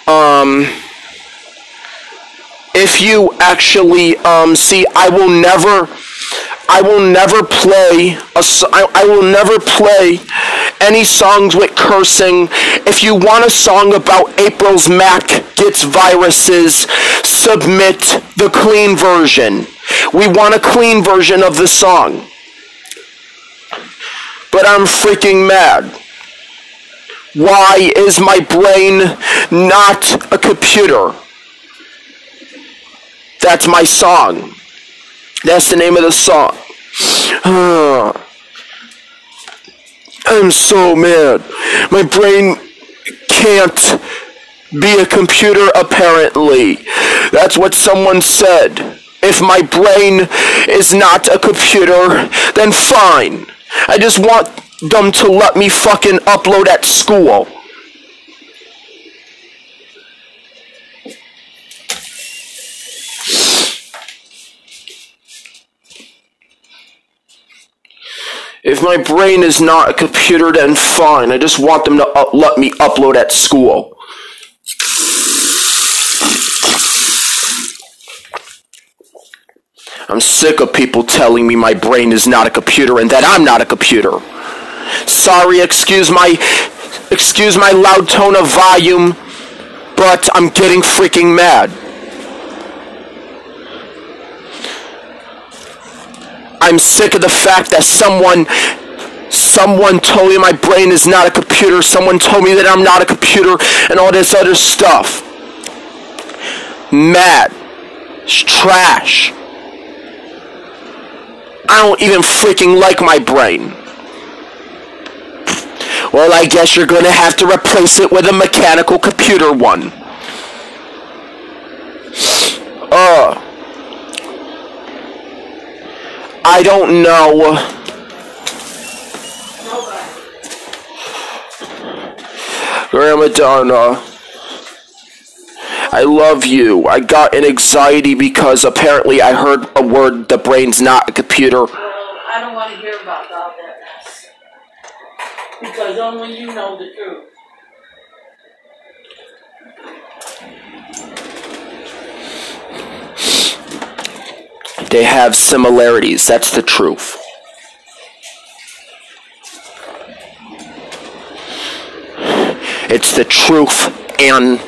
Um, 0.06 0.66
if 2.74 3.00
you 3.00 3.32
actually, 3.40 4.16
um, 4.18 4.54
see, 4.54 4.86
I 4.94 5.08
will 5.08 5.28
never, 5.28 5.88
I 6.68 6.82
will 6.82 7.00
never 7.00 7.42
play 7.42 8.18
a, 8.36 8.44
I, 8.72 8.86
I 8.94 9.04
will 9.06 9.22
never 9.22 9.58
play 9.58 10.20
any 10.80 11.04
songs 11.04 11.56
with 11.56 11.74
cursing. 11.74 12.48
If 12.86 13.02
you 13.02 13.14
want 13.14 13.46
a 13.46 13.50
song 13.50 13.94
about 13.94 14.38
April's 14.38 14.88
Mac 14.88 15.26
gets 15.56 15.82
viruses, 15.82 16.86
submit 17.24 18.00
the 18.36 18.50
clean 18.52 18.96
version. 18.96 19.66
We 20.12 20.28
want 20.28 20.54
a 20.54 20.60
clean 20.60 21.02
version 21.02 21.42
of 21.42 21.56
the 21.56 21.68
song. 21.68 22.27
But 24.58 24.66
I'm 24.66 24.86
freaking 24.86 25.46
mad. 25.46 25.84
Why 27.34 27.92
is 27.94 28.18
my 28.18 28.40
brain 28.40 28.98
not 29.52 30.32
a 30.32 30.36
computer? 30.36 31.14
That's 33.40 33.68
my 33.68 33.84
song. 33.84 34.54
That's 35.44 35.70
the 35.70 35.76
name 35.76 35.96
of 35.96 36.02
the 36.02 36.10
song. 36.10 36.56
I'm 40.26 40.50
so 40.50 40.96
mad. 40.96 41.44
My 41.92 42.02
brain 42.02 42.56
can't 43.28 44.02
be 44.72 45.00
a 45.00 45.06
computer, 45.06 45.68
apparently. 45.76 46.84
That's 47.30 47.56
what 47.56 47.74
someone 47.74 48.20
said. 48.20 48.98
If 49.22 49.40
my 49.40 49.62
brain 49.62 50.26
is 50.68 50.92
not 50.92 51.28
a 51.32 51.38
computer, 51.38 52.28
then 52.56 52.72
fine. 52.72 53.47
I 53.88 53.98
just 53.98 54.18
want 54.18 54.48
them 54.90 55.12
to 55.12 55.28
let 55.28 55.56
me 55.56 55.68
fucking 55.68 56.18
upload 56.20 56.68
at 56.68 56.84
school. 56.84 57.48
If 68.64 68.82
my 68.82 68.96
brain 68.98 69.42
is 69.42 69.60
not 69.60 69.88
a 69.88 69.94
computer, 69.94 70.52
then 70.52 70.74
fine. 70.74 71.32
I 71.32 71.38
just 71.38 71.58
want 71.58 71.84
them 71.84 71.96
to 71.96 72.30
let 72.34 72.58
me 72.58 72.70
upload 72.72 73.16
at 73.16 73.32
school. 73.32 73.97
I'm 80.10 80.20
sick 80.20 80.60
of 80.60 80.72
people 80.72 81.04
telling 81.04 81.46
me 81.46 81.54
my 81.54 81.74
brain 81.74 82.12
is 82.12 82.26
not 82.26 82.46
a 82.46 82.50
computer 82.50 82.98
and 82.98 83.10
that 83.10 83.24
I'm 83.24 83.44
not 83.44 83.60
a 83.60 83.66
computer. 83.66 84.12
Sorry, 85.06 85.60
excuse 85.60 86.10
my 86.10 86.32
excuse 87.10 87.58
my 87.58 87.72
loud 87.72 88.08
tone 88.08 88.34
of 88.34 88.48
volume, 88.48 89.12
but 89.98 90.26
I'm 90.32 90.48
getting 90.48 90.80
freaking 90.80 91.36
mad. 91.36 91.68
I'm 96.62 96.78
sick 96.78 97.14
of 97.14 97.20
the 97.20 97.28
fact 97.28 97.70
that 97.72 97.84
someone 97.84 98.46
someone 99.28 100.00
told 100.00 100.30
me 100.30 100.38
my 100.38 100.52
brain 100.52 100.90
is 100.90 101.06
not 101.06 101.26
a 101.26 101.30
computer, 101.30 101.82
someone 101.82 102.18
told 102.18 102.44
me 102.44 102.54
that 102.54 102.64
I'm 102.66 102.82
not 102.82 103.02
a 103.02 103.04
computer 103.04 103.62
and 103.90 104.00
all 104.00 104.10
this 104.10 104.32
other 104.32 104.54
stuff. 104.54 105.20
Mad. 106.90 107.52
It's 108.24 108.40
trash. 108.40 109.34
I 111.68 111.82
don't 111.82 112.00
even 112.00 112.22
freaking 112.22 112.80
like 112.80 113.00
my 113.00 113.18
brain. 113.18 113.74
Well, 116.12 116.32
I 116.32 116.46
guess 116.46 116.74
you're 116.74 116.86
to 117.04 117.12
have 117.12 117.36
to 117.36 117.46
replace 117.46 118.00
it 118.00 118.10
with 118.10 118.26
a 118.26 118.32
mechanical 118.32 118.98
computer 118.98 119.52
one. 119.52 119.92
Uh, 122.90 123.44
I 126.44 126.62
don't 126.62 127.02
know. 127.02 127.74
Grandma 132.90 133.28
Donna, 133.28 134.02
I 135.90 136.02
love 136.02 136.44
you. 136.44 136.86
I 136.86 137.00
got 137.00 137.34
an 137.34 137.44
anxiety 137.44 138.14
because 138.14 138.62
apparently 138.64 139.22
I 139.22 139.32
heard 139.32 139.66
a 139.74 139.82
word, 139.82 140.28
the 140.28 140.36
brain's 140.36 140.82
not 140.82 141.08
a 141.08 141.12
computer. 141.12 141.64
Well, 141.64 141.72
I 141.74 142.40
don't 142.40 142.54
want 142.54 142.74
to 142.74 142.76
hear 142.76 143.00
about 143.00 143.32
all 143.32 143.54
that 143.56 143.80
mess. 143.80 144.26
Because 145.60 145.98
only 145.98 146.38
you 146.38 146.48
know 146.48 146.78
the 146.78 146.92
truth. 146.94 147.24
They 154.90 155.04
have 155.04 155.34
similarities. 155.34 156.26
That's 156.26 156.50
the 156.54 156.62
truth. 156.62 157.16
It's 162.90 163.16
the 163.16 163.24
truth 163.24 164.20
and 164.20 164.60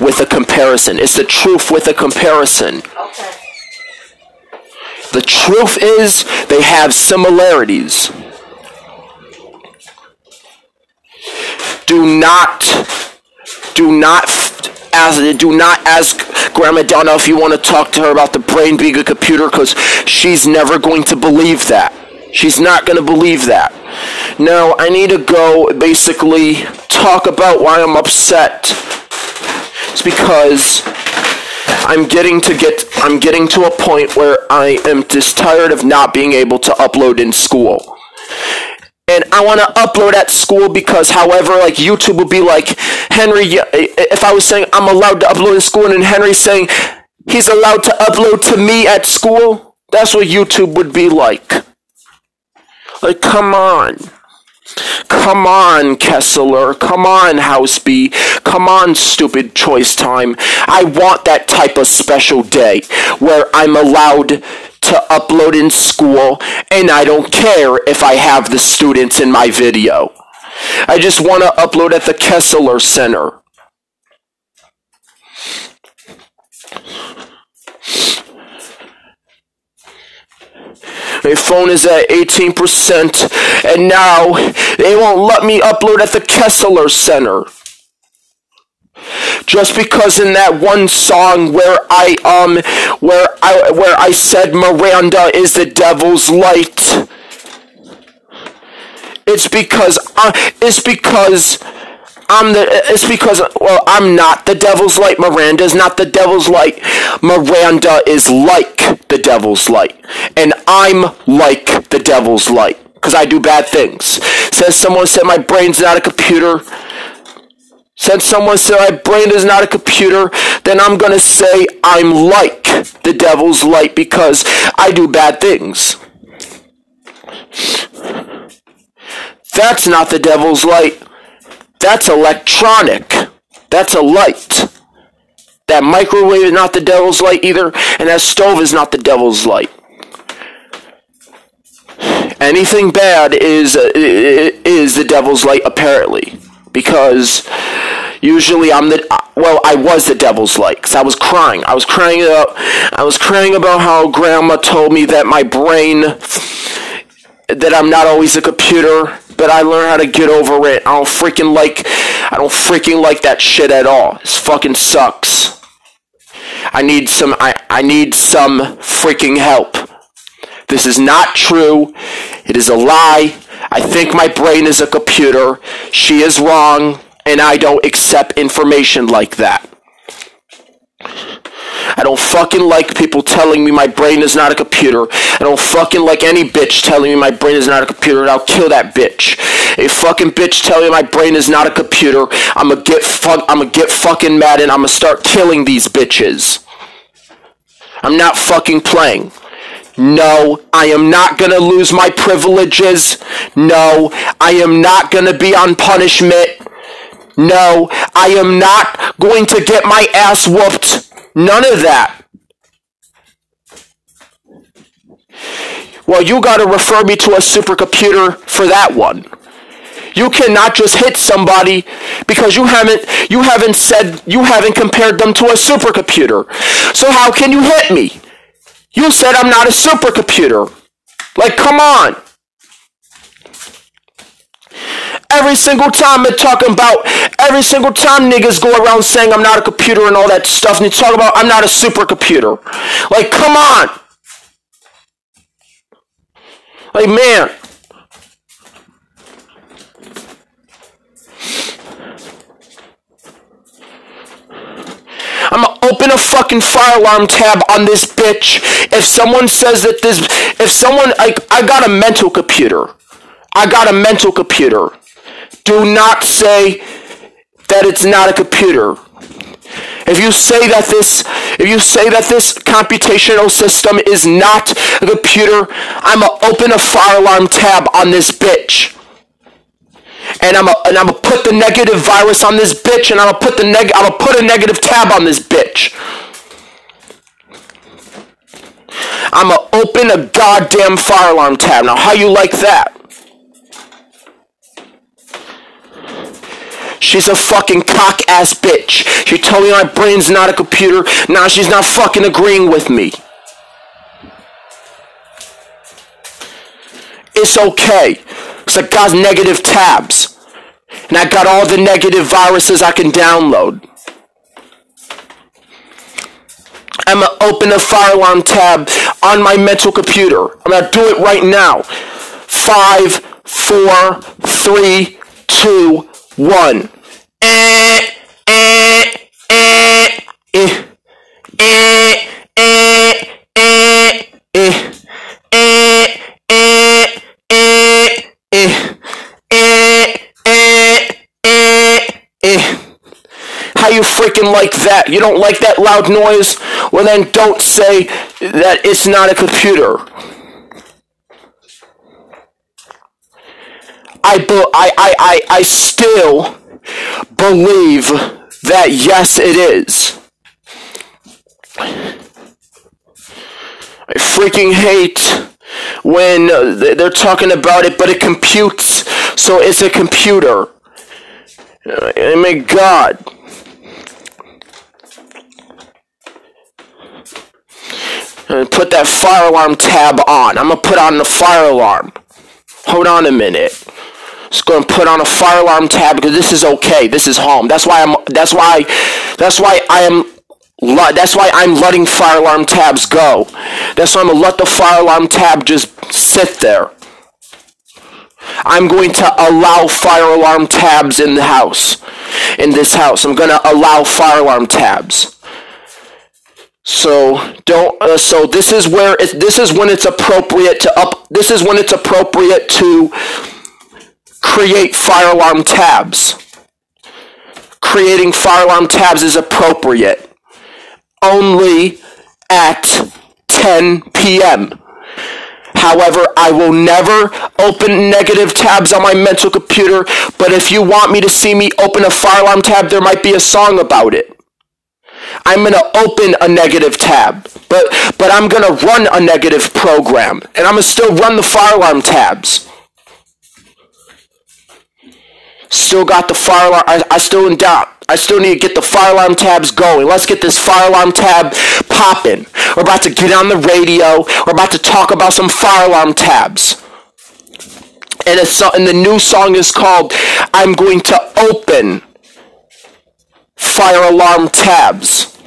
with 0.00 0.20
a 0.20 0.26
comparison. 0.26 0.98
It's 0.98 1.16
the 1.16 1.24
truth 1.24 1.70
with 1.70 1.86
a 1.88 1.94
comparison. 1.94 2.78
Okay. 2.78 3.30
The 5.12 5.22
truth 5.22 5.76
is 5.80 6.24
they 6.46 6.62
have 6.62 6.94
similarities. 6.94 8.12
Do 11.86 12.18
not 12.20 12.60
do 13.74 13.98
not 13.98 14.24
as 14.92 15.36
do 15.36 15.56
not 15.56 15.84
ask 15.86 16.18
Grandma 16.54 16.82
Donna 16.82 17.14
if 17.14 17.26
you 17.26 17.38
want 17.38 17.52
to 17.52 17.58
talk 17.58 17.90
to 17.92 18.00
her 18.02 18.12
about 18.12 18.32
the 18.32 18.38
brain 18.38 18.76
being 18.76 18.96
a 18.96 19.04
computer 19.04 19.48
because 19.48 19.74
she's 20.06 20.46
never 20.46 20.78
going 20.78 21.02
to 21.04 21.16
believe 21.16 21.66
that. 21.68 21.92
She's 22.32 22.60
not 22.60 22.86
going 22.86 22.96
to 22.96 23.02
believe 23.02 23.46
that. 23.46 23.72
Now, 24.38 24.76
I 24.78 24.88
need 24.88 25.10
to 25.10 25.18
go 25.18 25.72
basically 25.72 26.62
talk 26.88 27.26
about 27.26 27.60
why 27.60 27.82
I'm 27.82 27.96
upset. 27.96 28.72
It's 29.90 30.02
because 30.02 30.82
I'm 31.86 32.06
getting 32.06 32.40
to 32.42 32.56
get 32.56 32.84
I'm 32.96 33.18
getting 33.18 33.48
to 33.48 33.64
a 33.64 33.70
point 33.70 34.16
where 34.16 34.38
I 34.50 34.80
am 34.84 35.06
just 35.08 35.36
tired 35.36 35.72
of 35.72 35.84
not 35.84 36.14
being 36.14 36.32
able 36.32 36.58
to 36.60 36.70
upload 36.72 37.18
in 37.18 37.32
school. 37.32 37.96
And 39.08 39.24
I 39.32 39.44
want 39.44 39.58
to 39.60 39.66
upload 39.80 40.14
at 40.14 40.30
school 40.30 40.68
because, 40.68 41.10
however, 41.10 41.54
like 41.54 41.74
YouTube 41.74 42.16
would 42.18 42.28
be 42.28 42.40
like, 42.40 42.78
Henry, 43.10 43.42
if 43.44 44.22
I 44.22 44.32
was 44.32 44.44
saying 44.44 44.66
I'm 44.72 44.88
allowed 44.88 45.20
to 45.20 45.26
upload 45.26 45.56
in 45.56 45.60
school, 45.60 45.86
and 45.86 45.94
then 45.94 46.02
Henry 46.02 46.32
saying 46.32 46.68
he's 47.28 47.48
allowed 47.48 47.82
to 47.84 47.90
upload 47.98 48.40
to 48.52 48.56
me 48.56 48.86
at 48.86 49.06
school, 49.06 49.76
that's 49.90 50.14
what 50.14 50.28
YouTube 50.28 50.76
would 50.76 50.92
be 50.92 51.08
like. 51.08 51.52
Like, 53.02 53.20
come 53.20 53.52
on. 53.52 53.96
Come 55.08 55.46
on, 55.46 55.96
Kessler. 55.96 56.74
Come 56.74 57.06
on, 57.06 57.38
House 57.38 57.78
B. 57.78 58.10
Come 58.44 58.68
on, 58.68 58.94
stupid 58.94 59.54
choice 59.54 59.94
time. 59.94 60.36
I 60.66 60.84
want 60.84 61.24
that 61.24 61.48
type 61.48 61.76
of 61.76 61.86
special 61.86 62.42
day 62.42 62.82
where 63.18 63.46
I'm 63.54 63.76
allowed 63.76 64.28
to 64.28 65.04
upload 65.10 65.58
in 65.58 65.70
school 65.70 66.40
and 66.70 66.90
I 66.90 67.04
don't 67.04 67.30
care 67.30 67.78
if 67.86 68.02
I 68.02 68.14
have 68.14 68.50
the 68.50 68.58
students 68.58 69.20
in 69.20 69.30
my 69.30 69.50
video. 69.50 70.12
I 70.88 70.98
just 70.98 71.20
want 71.20 71.42
to 71.42 71.50
upload 71.60 71.92
at 71.92 72.02
the 72.02 72.14
Kessler 72.14 72.80
Center. 72.80 73.40
My 81.24 81.34
phone 81.34 81.70
is 81.70 81.84
at 81.86 82.08
18%, 82.08 83.64
and 83.64 83.88
now 83.88 84.32
they 84.76 84.96
won't 84.96 85.20
let 85.20 85.44
me 85.44 85.60
upload 85.60 86.00
at 86.00 86.10
the 86.12 86.20
Kessler 86.20 86.88
Center. 86.88 87.44
Just 89.46 89.74
because 89.76 90.20
in 90.20 90.34
that 90.34 90.60
one 90.60 90.86
song 90.86 91.52
where 91.52 91.78
I 91.88 92.16
um 92.24 92.56
where 93.00 93.28
I 93.42 93.70
where 93.70 93.96
I 93.98 94.10
said 94.10 94.54
Miranda 94.54 95.34
is 95.34 95.54
the 95.54 95.66
devil's 95.66 96.28
light. 96.28 97.08
It's 99.26 99.48
because 99.48 99.98
uh, 100.16 100.32
it's 100.60 100.80
because 100.80 101.58
I'm 102.30 102.52
the 102.52 102.64
it's 102.70 103.06
because 103.06 103.42
well 103.60 103.82
I'm 103.88 104.14
not 104.14 104.46
the 104.46 104.54
devil's 104.54 104.98
light. 104.98 105.18
Miranda's 105.18 105.74
not 105.74 105.96
the 105.96 106.06
devil's 106.06 106.48
light. 106.48 106.80
Miranda 107.22 108.00
is 108.06 108.30
like 108.30 109.08
the 109.08 109.18
devil's 109.18 109.68
light. 109.68 110.00
And 110.36 110.54
I'm 110.68 111.12
like 111.26 111.90
the 111.90 111.98
devil's 111.98 112.48
light. 112.48 112.78
Because 112.94 113.14
I 113.14 113.24
do 113.24 113.40
bad 113.40 113.66
things. 113.66 114.22
Says 114.54 114.76
someone 114.76 115.08
said 115.08 115.24
my 115.24 115.38
brain's 115.38 115.80
not 115.80 115.96
a 115.96 116.00
computer. 116.00 116.60
Since 117.96 118.24
someone 118.24 118.58
said 118.58 118.78
my 118.78 118.96
brain 118.96 119.30
is 119.30 119.44
not 119.44 119.64
a 119.64 119.66
computer, 119.66 120.30
then 120.64 120.80
I'm 120.80 120.98
gonna 120.98 121.18
say 121.18 121.66
I'm 121.82 122.12
like 122.12 122.62
the 123.02 123.12
devil's 123.12 123.64
light 123.64 123.96
because 123.96 124.44
I 124.78 124.92
do 124.92 125.08
bad 125.08 125.40
things. 125.40 125.96
That's 129.52 129.88
not 129.88 130.10
the 130.10 130.20
devil's 130.20 130.64
light. 130.64 131.02
That's 131.80 132.08
electronic. 132.08 133.12
That's 133.70 133.94
a 133.94 134.02
light. 134.02 134.68
That 135.66 135.82
microwave 135.82 136.42
is 136.42 136.52
not 136.52 136.72
the 136.72 136.80
devil's 136.80 137.20
light 137.20 137.44
either, 137.44 137.72
and 137.98 138.08
that 138.08 138.20
stove 138.20 138.60
is 138.60 138.72
not 138.72 138.92
the 138.92 138.98
devil's 138.98 139.46
light. 139.46 139.70
Anything 142.40 142.90
bad 142.90 143.34
is 143.34 143.76
uh, 143.76 143.90
is 143.94 144.94
the 144.94 145.04
devil's 145.04 145.44
light 145.44 145.62
apparently, 145.64 146.38
because 146.72 147.48
usually 148.20 148.72
I'm 148.72 148.88
the 148.88 149.06
well 149.36 149.60
I 149.64 149.74
was 149.74 150.06
the 150.06 150.14
devil's 150.14 150.58
light 150.58 150.76
because 150.76 150.94
I 150.94 151.02
was 151.02 151.14
crying. 151.14 151.62
I 151.66 151.74
was 151.74 151.84
crying 151.84 152.22
about 152.22 152.48
I 152.92 153.04
was 153.04 153.16
crying 153.16 153.54
about 153.54 153.80
how 153.80 154.10
grandma 154.10 154.56
told 154.56 154.92
me 154.92 155.04
that 155.06 155.26
my 155.26 155.42
brain 155.42 156.00
that 156.00 157.74
I'm 157.74 157.90
not 157.90 158.06
always 158.06 158.36
a 158.36 158.42
computer 158.42 159.18
but 159.40 159.48
I 159.48 159.62
learned 159.62 159.88
how 159.88 159.96
to 159.96 160.06
get 160.06 160.28
over 160.28 160.68
it. 160.68 160.86
I 160.86 160.96
don't 160.96 161.08
freaking 161.08 161.54
like 161.54 161.86
I 162.30 162.36
don't 162.36 162.52
freaking 162.52 163.00
like 163.00 163.22
that 163.22 163.40
shit 163.40 163.70
at 163.70 163.86
all. 163.86 164.18
This 164.18 164.38
fucking 164.38 164.74
sucks. 164.74 165.62
I 166.72 166.82
need 166.82 167.08
some 167.08 167.34
I, 167.40 167.54
I 167.70 167.80
need 167.80 168.14
some 168.14 168.60
freaking 168.76 169.38
help. 169.38 169.78
This 170.68 170.84
is 170.84 170.98
not 170.98 171.34
true. 171.34 171.94
It 172.44 172.54
is 172.54 172.68
a 172.68 172.76
lie. 172.76 173.34
I 173.70 173.80
think 173.80 174.14
my 174.14 174.28
brain 174.28 174.66
is 174.66 174.82
a 174.82 174.86
computer. 174.86 175.58
She 175.90 176.20
is 176.20 176.38
wrong, 176.38 177.00
and 177.24 177.40
I 177.40 177.56
don't 177.56 177.84
accept 177.84 178.38
information 178.38 179.06
like 179.06 179.36
that. 179.36 179.66
I 181.96 182.02
don't 182.02 182.18
fucking 182.18 182.60
like 182.60 182.94
people 182.96 183.22
telling 183.22 183.64
me 183.64 183.70
my 183.70 183.86
brain 183.86 184.22
is 184.22 184.36
not 184.36 184.52
a 184.52 184.54
computer. 184.54 185.06
I 185.10 185.38
don't 185.40 185.58
fucking 185.58 186.00
like 186.00 186.22
any 186.22 186.48
bitch 186.48 186.82
telling 186.82 187.10
me 187.10 187.16
my 187.16 187.30
brain 187.30 187.56
is 187.56 187.66
not 187.66 187.82
a 187.82 187.86
computer, 187.86 188.20
and 188.20 188.30
I'll 188.30 188.44
kill 188.44 188.68
that 188.68 188.94
bitch. 188.94 189.38
A 189.78 189.88
fucking 189.88 190.30
bitch 190.30 190.62
telling 190.62 190.84
me 190.84 190.90
my 190.90 191.02
brain 191.02 191.36
is 191.36 191.48
not 191.48 191.66
a 191.66 191.70
computer, 191.70 192.26
I'm 192.54 192.68
gonna 192.68 192.82
get 192.82 193.02
fuck, 193.02 193.44
I'm 193.48 193.58
gonna 193.58 193.70
get 193.70 193.90
fucking 193.90 194.38
mad, 194.38 194.60
and 194.60 194.70
I'm 194.70 194.78
gonna 194.78 194.88
start 194.88 195.24
killing 195.24 195.64
these 195.64 195.88
bitches. 195.88 196.64
I'm 198.02 198.16
not 198.16 198.36
fucking 198.36 198.80
playing. 198.80 199.32
No, 199.98 200.60
I 200.72 200.86
am 200.86 201.10
not 201.10 201.36
gonna 201.36 201.58
lose 201.58 201.92
my 201.92 202.08
privileges. 202.08 203.18
No, 203.54 204.10
I 204.40 204.52
am 204.52 204.80
not 204.80 205.10
gonna 205.10 205.36
be 205.36 205.54
on 205.54 205.74
punishment. 205.74 206.48
No, 207.36 207.88
I 208.14 208.28
am 208.38 208.58
not 208.58 209.18
going 209.18 209.46
to 209.46 209.62
get 209.64 209.84
my 209.84 210.06
ass 210.14 210.46
whooped. 210.46 211.09
None 211.34 211.64
of 211.72 211.80
that. 211.82 212.24
Well, 216.06 216.22
you 216.22 216.40
got 216.40 216.56
to 216.56 216.66
refer 216.66 217.04
me 217.04 217.14
to 217.16 217.34
a 217.34 217.38
supercomputer 217.38 218.36
for 218.36 218.66
that 218.66 218.94
one. 218.94 219.26
You 220.14 220.28
cannot 220.28 220.74
just 220.74 220.96
hit 220.96 221.16
somebody 221.16 221.84
because 222.26 222.56
you 222.56 222.64
haven't 222.64 223.06
you 223.30 223.42
haven't 223.42 223.76
said 223.76 224.20
you 224.26 224.42
haven't 224.42 224.74
compared 224.74 225.18
them 225.20 225.32
to 225.34 225.46
a 225.46 225.54
supercomputer. 225.54 226.52
So 226.94 227.10
how 227.10 227.30
can 227.30 227.52
you 227.52 227.62
hit 227.62 227.92
me? 227.92 228.20
You 228.92 229.10
said 229.12 229.34
I'm 229.36 229.48
not 229.48 229.68
a 229.68 229.70
supercomputer. 229.70 230.72
Like 231.36 231.56
come 231.56 231.78
on. 231.78 232.16
Every 235.30 235.54
single 235.54 235.90
time 235.90 236.22
they're 236.22 236.32
talking 236.32 236.72
about, 236.72 237.06
every 237.38 237.62
single 237.62 237.92
time 237.92 238.30
niggas 238.30 238.60
go 238.60 238.72
around 238.84 239.04
saying 239.04 239.32
I'm 239.32 239.42
not 239.42 239.58
a 239.58 239.62
computer 239.62 240.06
and 240.06 240.16
all 240.16 240.28
that 240.28 240.46
stuff, 240.46 240.78
and 240.78 240.86
they 240.86 240.90
talk 240.90 241.14
about 241.14 241.32
I'm 241.36 241.48
not 241.48 241.64
a 241.64 241.66
supercomputer. 241.66 242.62
Like, 243.10 243.30
come 243.30 243.56
on. 243.56 243.88
Like, 246.94 247.08
man. 247.08 247.50
I'm 255.52 255.64
gonna 255.64 255.78
open 255.82 256.10
a 256.10 256.18
fucking 256.18 256.60
fire 256.60 257.00
alarm 257.00 257.26
tab 257.26 257.62
on 257.70 257.84
this 257.84 258.04
bitch. 258.06 258.62
If 258.92 259.04
someone 259.04 259.48
says 259.48 259.82
that 259.82 260.00
this, 260.02 260.20
if 260.60 260.70
someone, 260.70 261.12
like, 261.18 261.38
I 261.50 261.66
got 261.66 261.84
a 261.84 261.88
mental 261.88 262.30
computer. 262.30 262.94
I 263.54 263.68
got 263.68 263.88
a 263.88 263.92
mental 263.92 264.30
computer. 264.30 264.90
Do 265.70 265.84
not 265.94 266.24
say 266.24 266.82
that 267.68 267.86
it's 267.86 268.04
not 268.04 268.28
a 268.28 268.32
computer. 268.32 268.98
If 270.02 270.18
you 270.18 270.32
say 270.32 270.66
that 270.66 270.90
this, 270.90 271.22
if 271.62 271.68
you 271.68 271.78
say 271.78 272.10
that 272.10 272.26
this 272.26 272.58
computational 272.58 273.48
system 273.48 274.02
is 274.02 274.26
not 274.26 274.74
a 274.98 275.06
computer, 275.06 275.70
I'm 276.02 276.26
gonna 276.26 276.42
open 276.42 276.74
a 276.74 276.78
fire 276.82 277.22
alarm 277.22 277.46
tab 277.46 277.86
on 277.94 278.10
this 278.10 278.34
bitch. 278.34 278.98
And 280.42 280.56
I'm 280.56 280.66
gonna, 280.66 280.90
and 280.90 280.98
I'm 280.98 281.06
gonna 281.06 281.22
put 281.22 281.46
the 281.46 281.54
negative 281.54 282.02
virus 282.02 282.42
on 282.42 282.56
this 282.56 282.74
bitch, 282.74 283.12
and 283.12 283.20
I'm 283.20 283.30
gonna 283.30 283.38
put 283.38 283.56
the 283.56 283.62
neg, 283.62 283.92
I'm 283.94 284.10
gonna 284.10 284.18
put 284.18 284.42
a 284.42 284.42
negative 284.42 284.80
tab 284.80 285.12
on 285.12 285.22
this 285.22 285.38
bitch. 285.38 285.94
I'm 289.32 289.54
gonna 289.54 289.70
open 289.70 290.10
a 290.10 290.26
goddamn 290.34 290.96
fire 290.96 291.30
alarm 291.30 291.54
tab. 291.58 291.84
Now, 291.84 291.94
how 291.94 292.10
you 292.10 292.28
like 292.28 292.58
that? 292.58 292.99
She's 297.00 297.28
a 297.28 297.34
fucking 297.34 297.82
cock 297.82 298.20
ass 298.28 298.54
bitch. 298.54 299.26
She 299.26 299.38
told 299.38 299.64
me 299.64 299.72
my 299.72 299.84
brain's 299.84 300.30
not 300.30 300.50
a 300.50 300.52
computer. 300.52 301.08
Now 301.28 301.48
she's 301.48 301.68
not 301.68 301.84
fucking 301.84 302.24
agreeing 302.24 302.70
with 302.70 302.90
me. 302.90 303.12
It's 307.34 307.58
okay. 307.58 308.20
Because 308.58 308.78
I 308.78 308.86
got 308.86 309.14
negative 309.14 309.62
tabs. 309.62 310.38
And 311.08 311.16
I 311.16 311.28
got 311.28 311.46
all 311.46 311.66
the 311.66 311.78
negative 311.78 312.26
viruses 312.26 312.82
I 312.82 312.92
can 312.92 313.10
download. 313.10 313.86
I'm 317.06 317.20
gonna 317.20 317.36
open 317.40 317.72
a 317.72 317.78
fire 317.78 318.14
alarm 318.14 318.42
tab 318.42 318.88
on 319.22 319.42
my 319.42 319.56
mental 319.56 319.90
computer. 319.90 320.58
I'm 320.64 320.70
gonna 320.70 320.90
do 320.90 321.08
it 321.08 321.18
right 321.18 321.42
now. 321.42 321.82
five, 321.82 323.14
four, 323.44 324.20
three, 324.42 325.18
two, 325.46 326.09
one. 326.40 326.88
Eh, 327.42 328.00
eh, 328.46 329.12
eh, 329.50 330.08
eh, 330.48 330.68
eh, 331.58 332.26
eh, 332.38 332.56
eh, 332.56 332.80
eh. 342.42 342.86
How 343.76 343.88
you 343.88 344.00
freaking 344.00 344.50
like 344.50 344.72
that? 344.84 345.08
You 345.08 345.20
don't 345.20 345.38
like 345.38 345.58
that 345.60 345.78
loud 345.78 346.08
noise? 346.08 346.56
Well, 346.90 347.04
then 347.04 347.30
don't 347.32 347.60
say 347.60 348.04
that 348.40 348.80
it's 348.84 349.06
not 349.06 349.30
a 349.30 349.34
computer. 349.34 349.98
I, 354.24 354.44
I, 354.74 354.90
I, 354.98 355.14
I, 355.18 355.40
I 355.58 355.62
still 355.62 356.56
believe 357.36 358.08
that 358.64 358.88
yes, 358.90 359.38
it 359.38 359.56
is. 359.56 360.20
I 364.08 364.14
freaking 364.14 364.72
hate 364.72 365.20
when 366.04 366.48
they- 366.80 366.94
they're 366.94 367.10
talking 367.10 367.52
about 367.52 367.84
it, 367.84 367.98
but 367.98 368.08
it 368.10 368.20
computes, 368.20 369.04
so 369.40 369.60
it's 369.60 369.82
a 369.82 369.90
computer. 369.90 370.68
Uh, 371.86 372.12
my 372.36 372.54
God. 372.54 373.18
Put 378.70 378.90
that 378.92 379.06
fire 379.06 379.48
alarm 379.50 379.76
tab 379.76 380.20
on. 380.28 380.58
I'm 380.58 380.68
gonna 380.68 380.80
put 380.80 380.98
on 380.98 381.18
the 381.18 381.24
fire 381.24 381.70
alarm. 381.70 382.12
Hold 382.86 383.06
on 383.06 383.26
a 383.26 383.32
minute. 383.32 383.72
Just 384.50 384.66
gonna 384.66 384.84
put 384.84 385.06
on 385.06 385.20
a 385.20 385.24
fire 385.24 385.62
alarm 385.62 385.88
tab 385.88 386.16
because 386.16 386.32
this 386.32 386.52
is 386.52 386.64
okay. 386.64 387.06
This 387.06 387.28
is 387.28 387.38
home. 387.38 387.68
That's 387.68 387.86
why 387.86 388.02
I'm. 388.02 388.16
That's 388.26 388.52
why. 388.52 388.84
That's 389.38 389.60
why 389.60 389.80
I 389.88 390.00
am. 390.02 390.24
That's 391.14 391.36
why 391.36 391.50
I'm 391.52 391.74
letting 391.74 392.04
fire 392.06 392.40
alarm 392.40 392.64
tabs 392.64 393.06
go. 393.06 393.44
That's 393.94 394.14
why 394.14 394.22
I'm 394.22 394.28
gonna 394.28 394.40
let 394.40 394.58
the 394.58 394.66
fire 394.66 395.02
alarm 395.02 395.28
tab 395.28 395.64
just 395.64 396.12
sit 396.12 396.58
there. 396.60 396.90
I'm 398.64 398.88
going 398.88 399.12
to 399.12 399.48
allow 399.48 399.86
fire 399.86 400.34
alarm 400.34 400.66
tabs 400.66 401.20
in 401.20 401.34
the 401.34 401.44
house. 401.44 402.02
In 402.58 402.70
this 402.70 402.94
house, 402.94 403.24
I'm 403.24 403.34
gonna 403.34 403.60
allow 403.64 404.02
fire 404.04 404.40
alarm 404.40 404.66
tabs. 404.66 405.38
So 406.82 407.54
don't. 407.66 408.00
Uh, 408.02 408.18
so 408.18 408.46
this 408.46 408.72
is 408.72 408.88
where 408.88 409.16
it, 409.20 409.38
this 409.38 409.58
is 409.58 409.72
when 409.72 409.88
it's 409.88 410.06
appropriate 410.06 410.80
to 410.80 410.98
up. 410.98 411.28
This 411.28 411.50
is 411.50 411.62
when 411.62 411.76
it's 411.76 411.92
appropriate 411.92 412.68
to 412.70 413.12
create 414.40 414.94
fire 414.94 415.34
alarm 415.34 415.64
tabs. 415.64 416.34
Creating 417.80 418.32
fire 418.32 418.66
alarm 418.66 418.88
tabs 418.88 419.22
is 419.22 419.36
appropriate 419.36 420.30
only 421.22 421.98
at 422.50 423.12
10 423.48 424.02
p.m. 424.12 424.80
However, 425.74 426.26
I 426.36 426.50
will 426.50 426.72
never 426.72 427.30
open 427.58 428.10
negative 428.10 428.54
tabs 428.54 428.92
on 428.92 429.02
my 429.02 429.14
mental 429.14 429.50
computer, 429.50 430.04
but 430.38 430.52
if 430.52 430.70
you 430.70 430.82
want 430.82 431.12
me 431.12 431.20
to 431.20 431.30
see 431.30 431.54
me 431.54 431.70
open 431.78 432.04
a 432.04 432.10
fire 432.10 432.42
alarm 432.42 432.62
tab, 432.62 432.90
there 432.90 433.00
might 433.00 433.22
be 433.22 433.34
a 433.34 433.40
song 433.40 433.78
about 433.78 434.14
it. 434.14 434.36
I'm 435.46 435.64
gonna 435.64 435.82
open 435.94 436.34
a 436.40 436.48
negative 436.48 436.96
tab, 436.96 437.48
but 437.68 437.86
but 438.18 438.32
I'm 438.32 438.48
gonna 438.48 438.72
run 438.72 439.06
a 439.12 439.20
negative 439.20 439.72
program, 439.74 440.40
and 440.54 440.66
I'm 440.66 440.72
gonna 440.74 440.82
still 440.82 441.14
run 441.14 441.36
the 441.36 441.42
fire 441.42 441.76
alarm 441.76 442.02
tabs. 442.02 442.69
Still 445.70 446.04
got 446.04 446.28
the 446.28 446.34
fire 446.34 446.68
alarm. 446.68 446.84
I, 446.86 447.02
I 447.10 447.18
still 447.18 447.46
in 447.46 447.56
doubt. 447.56 447.88
I 448.08 448.16
still 448.16 448.40
need 448.40 448.54
to 448.54 448.60
get 448.60 448.74
the 448.74 448.82
fire 448.82 449.12
alarm 449.12 449.36
tabs 449.36 449.70
going. 449.70 450.06
Let's 450.06 450.26
get 450.26 450.40
this 450.40 450.58
fire 450.58 450.88
alarm 450.88 451.12
tab 451.12 451.54
popping. 451.88 452.44
We're 452.76 452.82
about 452.82 453.02
to 453.02 453.10
get 453.10 453.32
on 453.32 453.48
the 453.48 453.56
radio. 453.56 454.24
We're 454.46 454.52
about 454.52 454.72
to 454.72 454.78
talk 454.78 455.12
about 455.12 455.32
some 455.32 455.48
fire 455.48 455.88
alarm 455.88 456.14
tabs. 456.14 456.82
And, 458.26 458.38
it's, 458.38 458.60
and 458.60 458.86
the 458.86 458.92
new 458.92 459.18
song 459.18 459.54
is 459.54 459.70
called 459.70 460.12
I'm 460.52 460.72
Going 460.72 461.00
to 461.00 461.32
Open 461.38 462.02
Fire 463.56 464.12
Alarm 464.12 464.48
Tabs. 464.48 465.38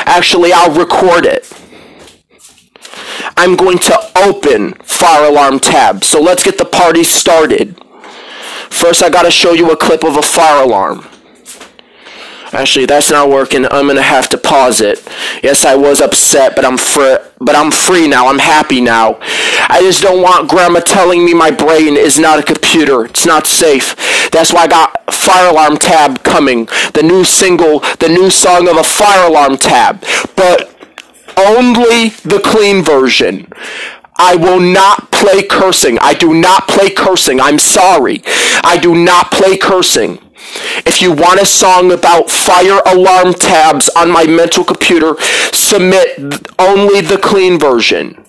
Actually, 0.00 0.52
I'll 0.52 0.78
record 0.78 1.24
it. 1.24 1.50
I'm 3.38 3.54
going 3.54 3.78
to 3.78 3.96
open 4.16 4.72
fire 4.82 5.30
alarm 5.30 5.60
tab. 5.60 6.02
So 6.02 6.20
let's 6.20 6.42
get 6.42 6.58
the 6.58 6.64
party 6.64 7.04
started. 7.04 7.80
First, 8.68 9.00
I 9.00 9.10
gotta 9.10 9.30
show 9.30 9.52
you 9.52 9.70
a 9.70 9.76
clip 9.76 10.02
of 10.02 10.16
a 10.16 10.22
fire 10.22 10.64
alarm. 10.64 11.06
Actually, 12.52 12.86
that's 12.86 13.10
not 13.12 13.28
working. 13.28 13.64
I'm 13.70 13.86
gonna 13.86 14.02
have 14.02 14.28
to 14.30 14.38
pause 14.38 14.80
it. 14.80 15.06
Yes, 15.40 15.64
I 15.64 15.76
was 15.76 16.00
upset, 16.00 16.56
but 16.56 16.64
I'm 16.64 16.76
free. 16.76 17.16
But 17.38 17.54
I'm 17.54 17.70
free 17.70 18.08
now. 18.08 18.26
I'm 18.26 18.40
happy 18.40 18.80
now. 18.80 19.18
I 19.68 19.82
just 19.82 20.02
don't 20.02 20.20
want 20.20 20.50
Grandma 20.50 20.80
telling 20.80 21.24
me 21.24 21.32
my 21.32 21.52
brain 21.52 21.96
is 21.96 22.18
not 22.18 22.40
a 22.40 22.42
computer. 22.42 23.04
It's 23.04 23.24
not 23.24 23.46
safe. 23.46 23.94
That's 24.32 24.52
why 24.52 24.62
I 24.62 24.66
got 24.66 25.14
Fire 25.14 25.50
Alarm 25.50 25.76
Tab 25.76 26.24
coming. 26.24 26.64
The 26.94 27.04
new 27.04 27.22
single, 27.22 27.80
the 28.00 28.08
new 28.08 28.30
song 28.30 28.66
of 28.66 28.76
a 28.76 28.82
Fire 28.82 29.28
Alarm 29.28 29.58
Tab. 29.58 30.04
But 30.34 30.67
only 31.38 32.10
the 32.24 32.40
clean 32.44 32.82
version. 32.82 33.46
I 34.18 34.34
will 34.34 34.60
not 34.60 35.12
play 35.12 35.42
cursing. 35.42 35.98
I 36.00 36.12
do 36.12 36.34
not 36.34 36.66
play 36.66 36.90
cursing. 36.90 37.40
I'm 37.40 37.58
sorry. 37.58 38.22
I 38.64 38.78
do 38.80 38.94
not 38.94 39.30
play 39.30 39.56
cursing. 39.56 40.18
If 40.86 41.00
you 41.00 41.12
want 41.12 41.40
a 41.40 41.46
song 41.46 41.92
about 41.92 42.30
fire 42.30 42.80
alarm 42.86 43.34
tabs 43.34 43.88
on 43.90 44.10
my 44.10 44.24
mental 44.26 44.64
computer, 44.64 45.14
submit 45.52 46.18
only 46.58 47.00
the 47.00 47.18
clean 47.22 47.58
version. 47.58 48.24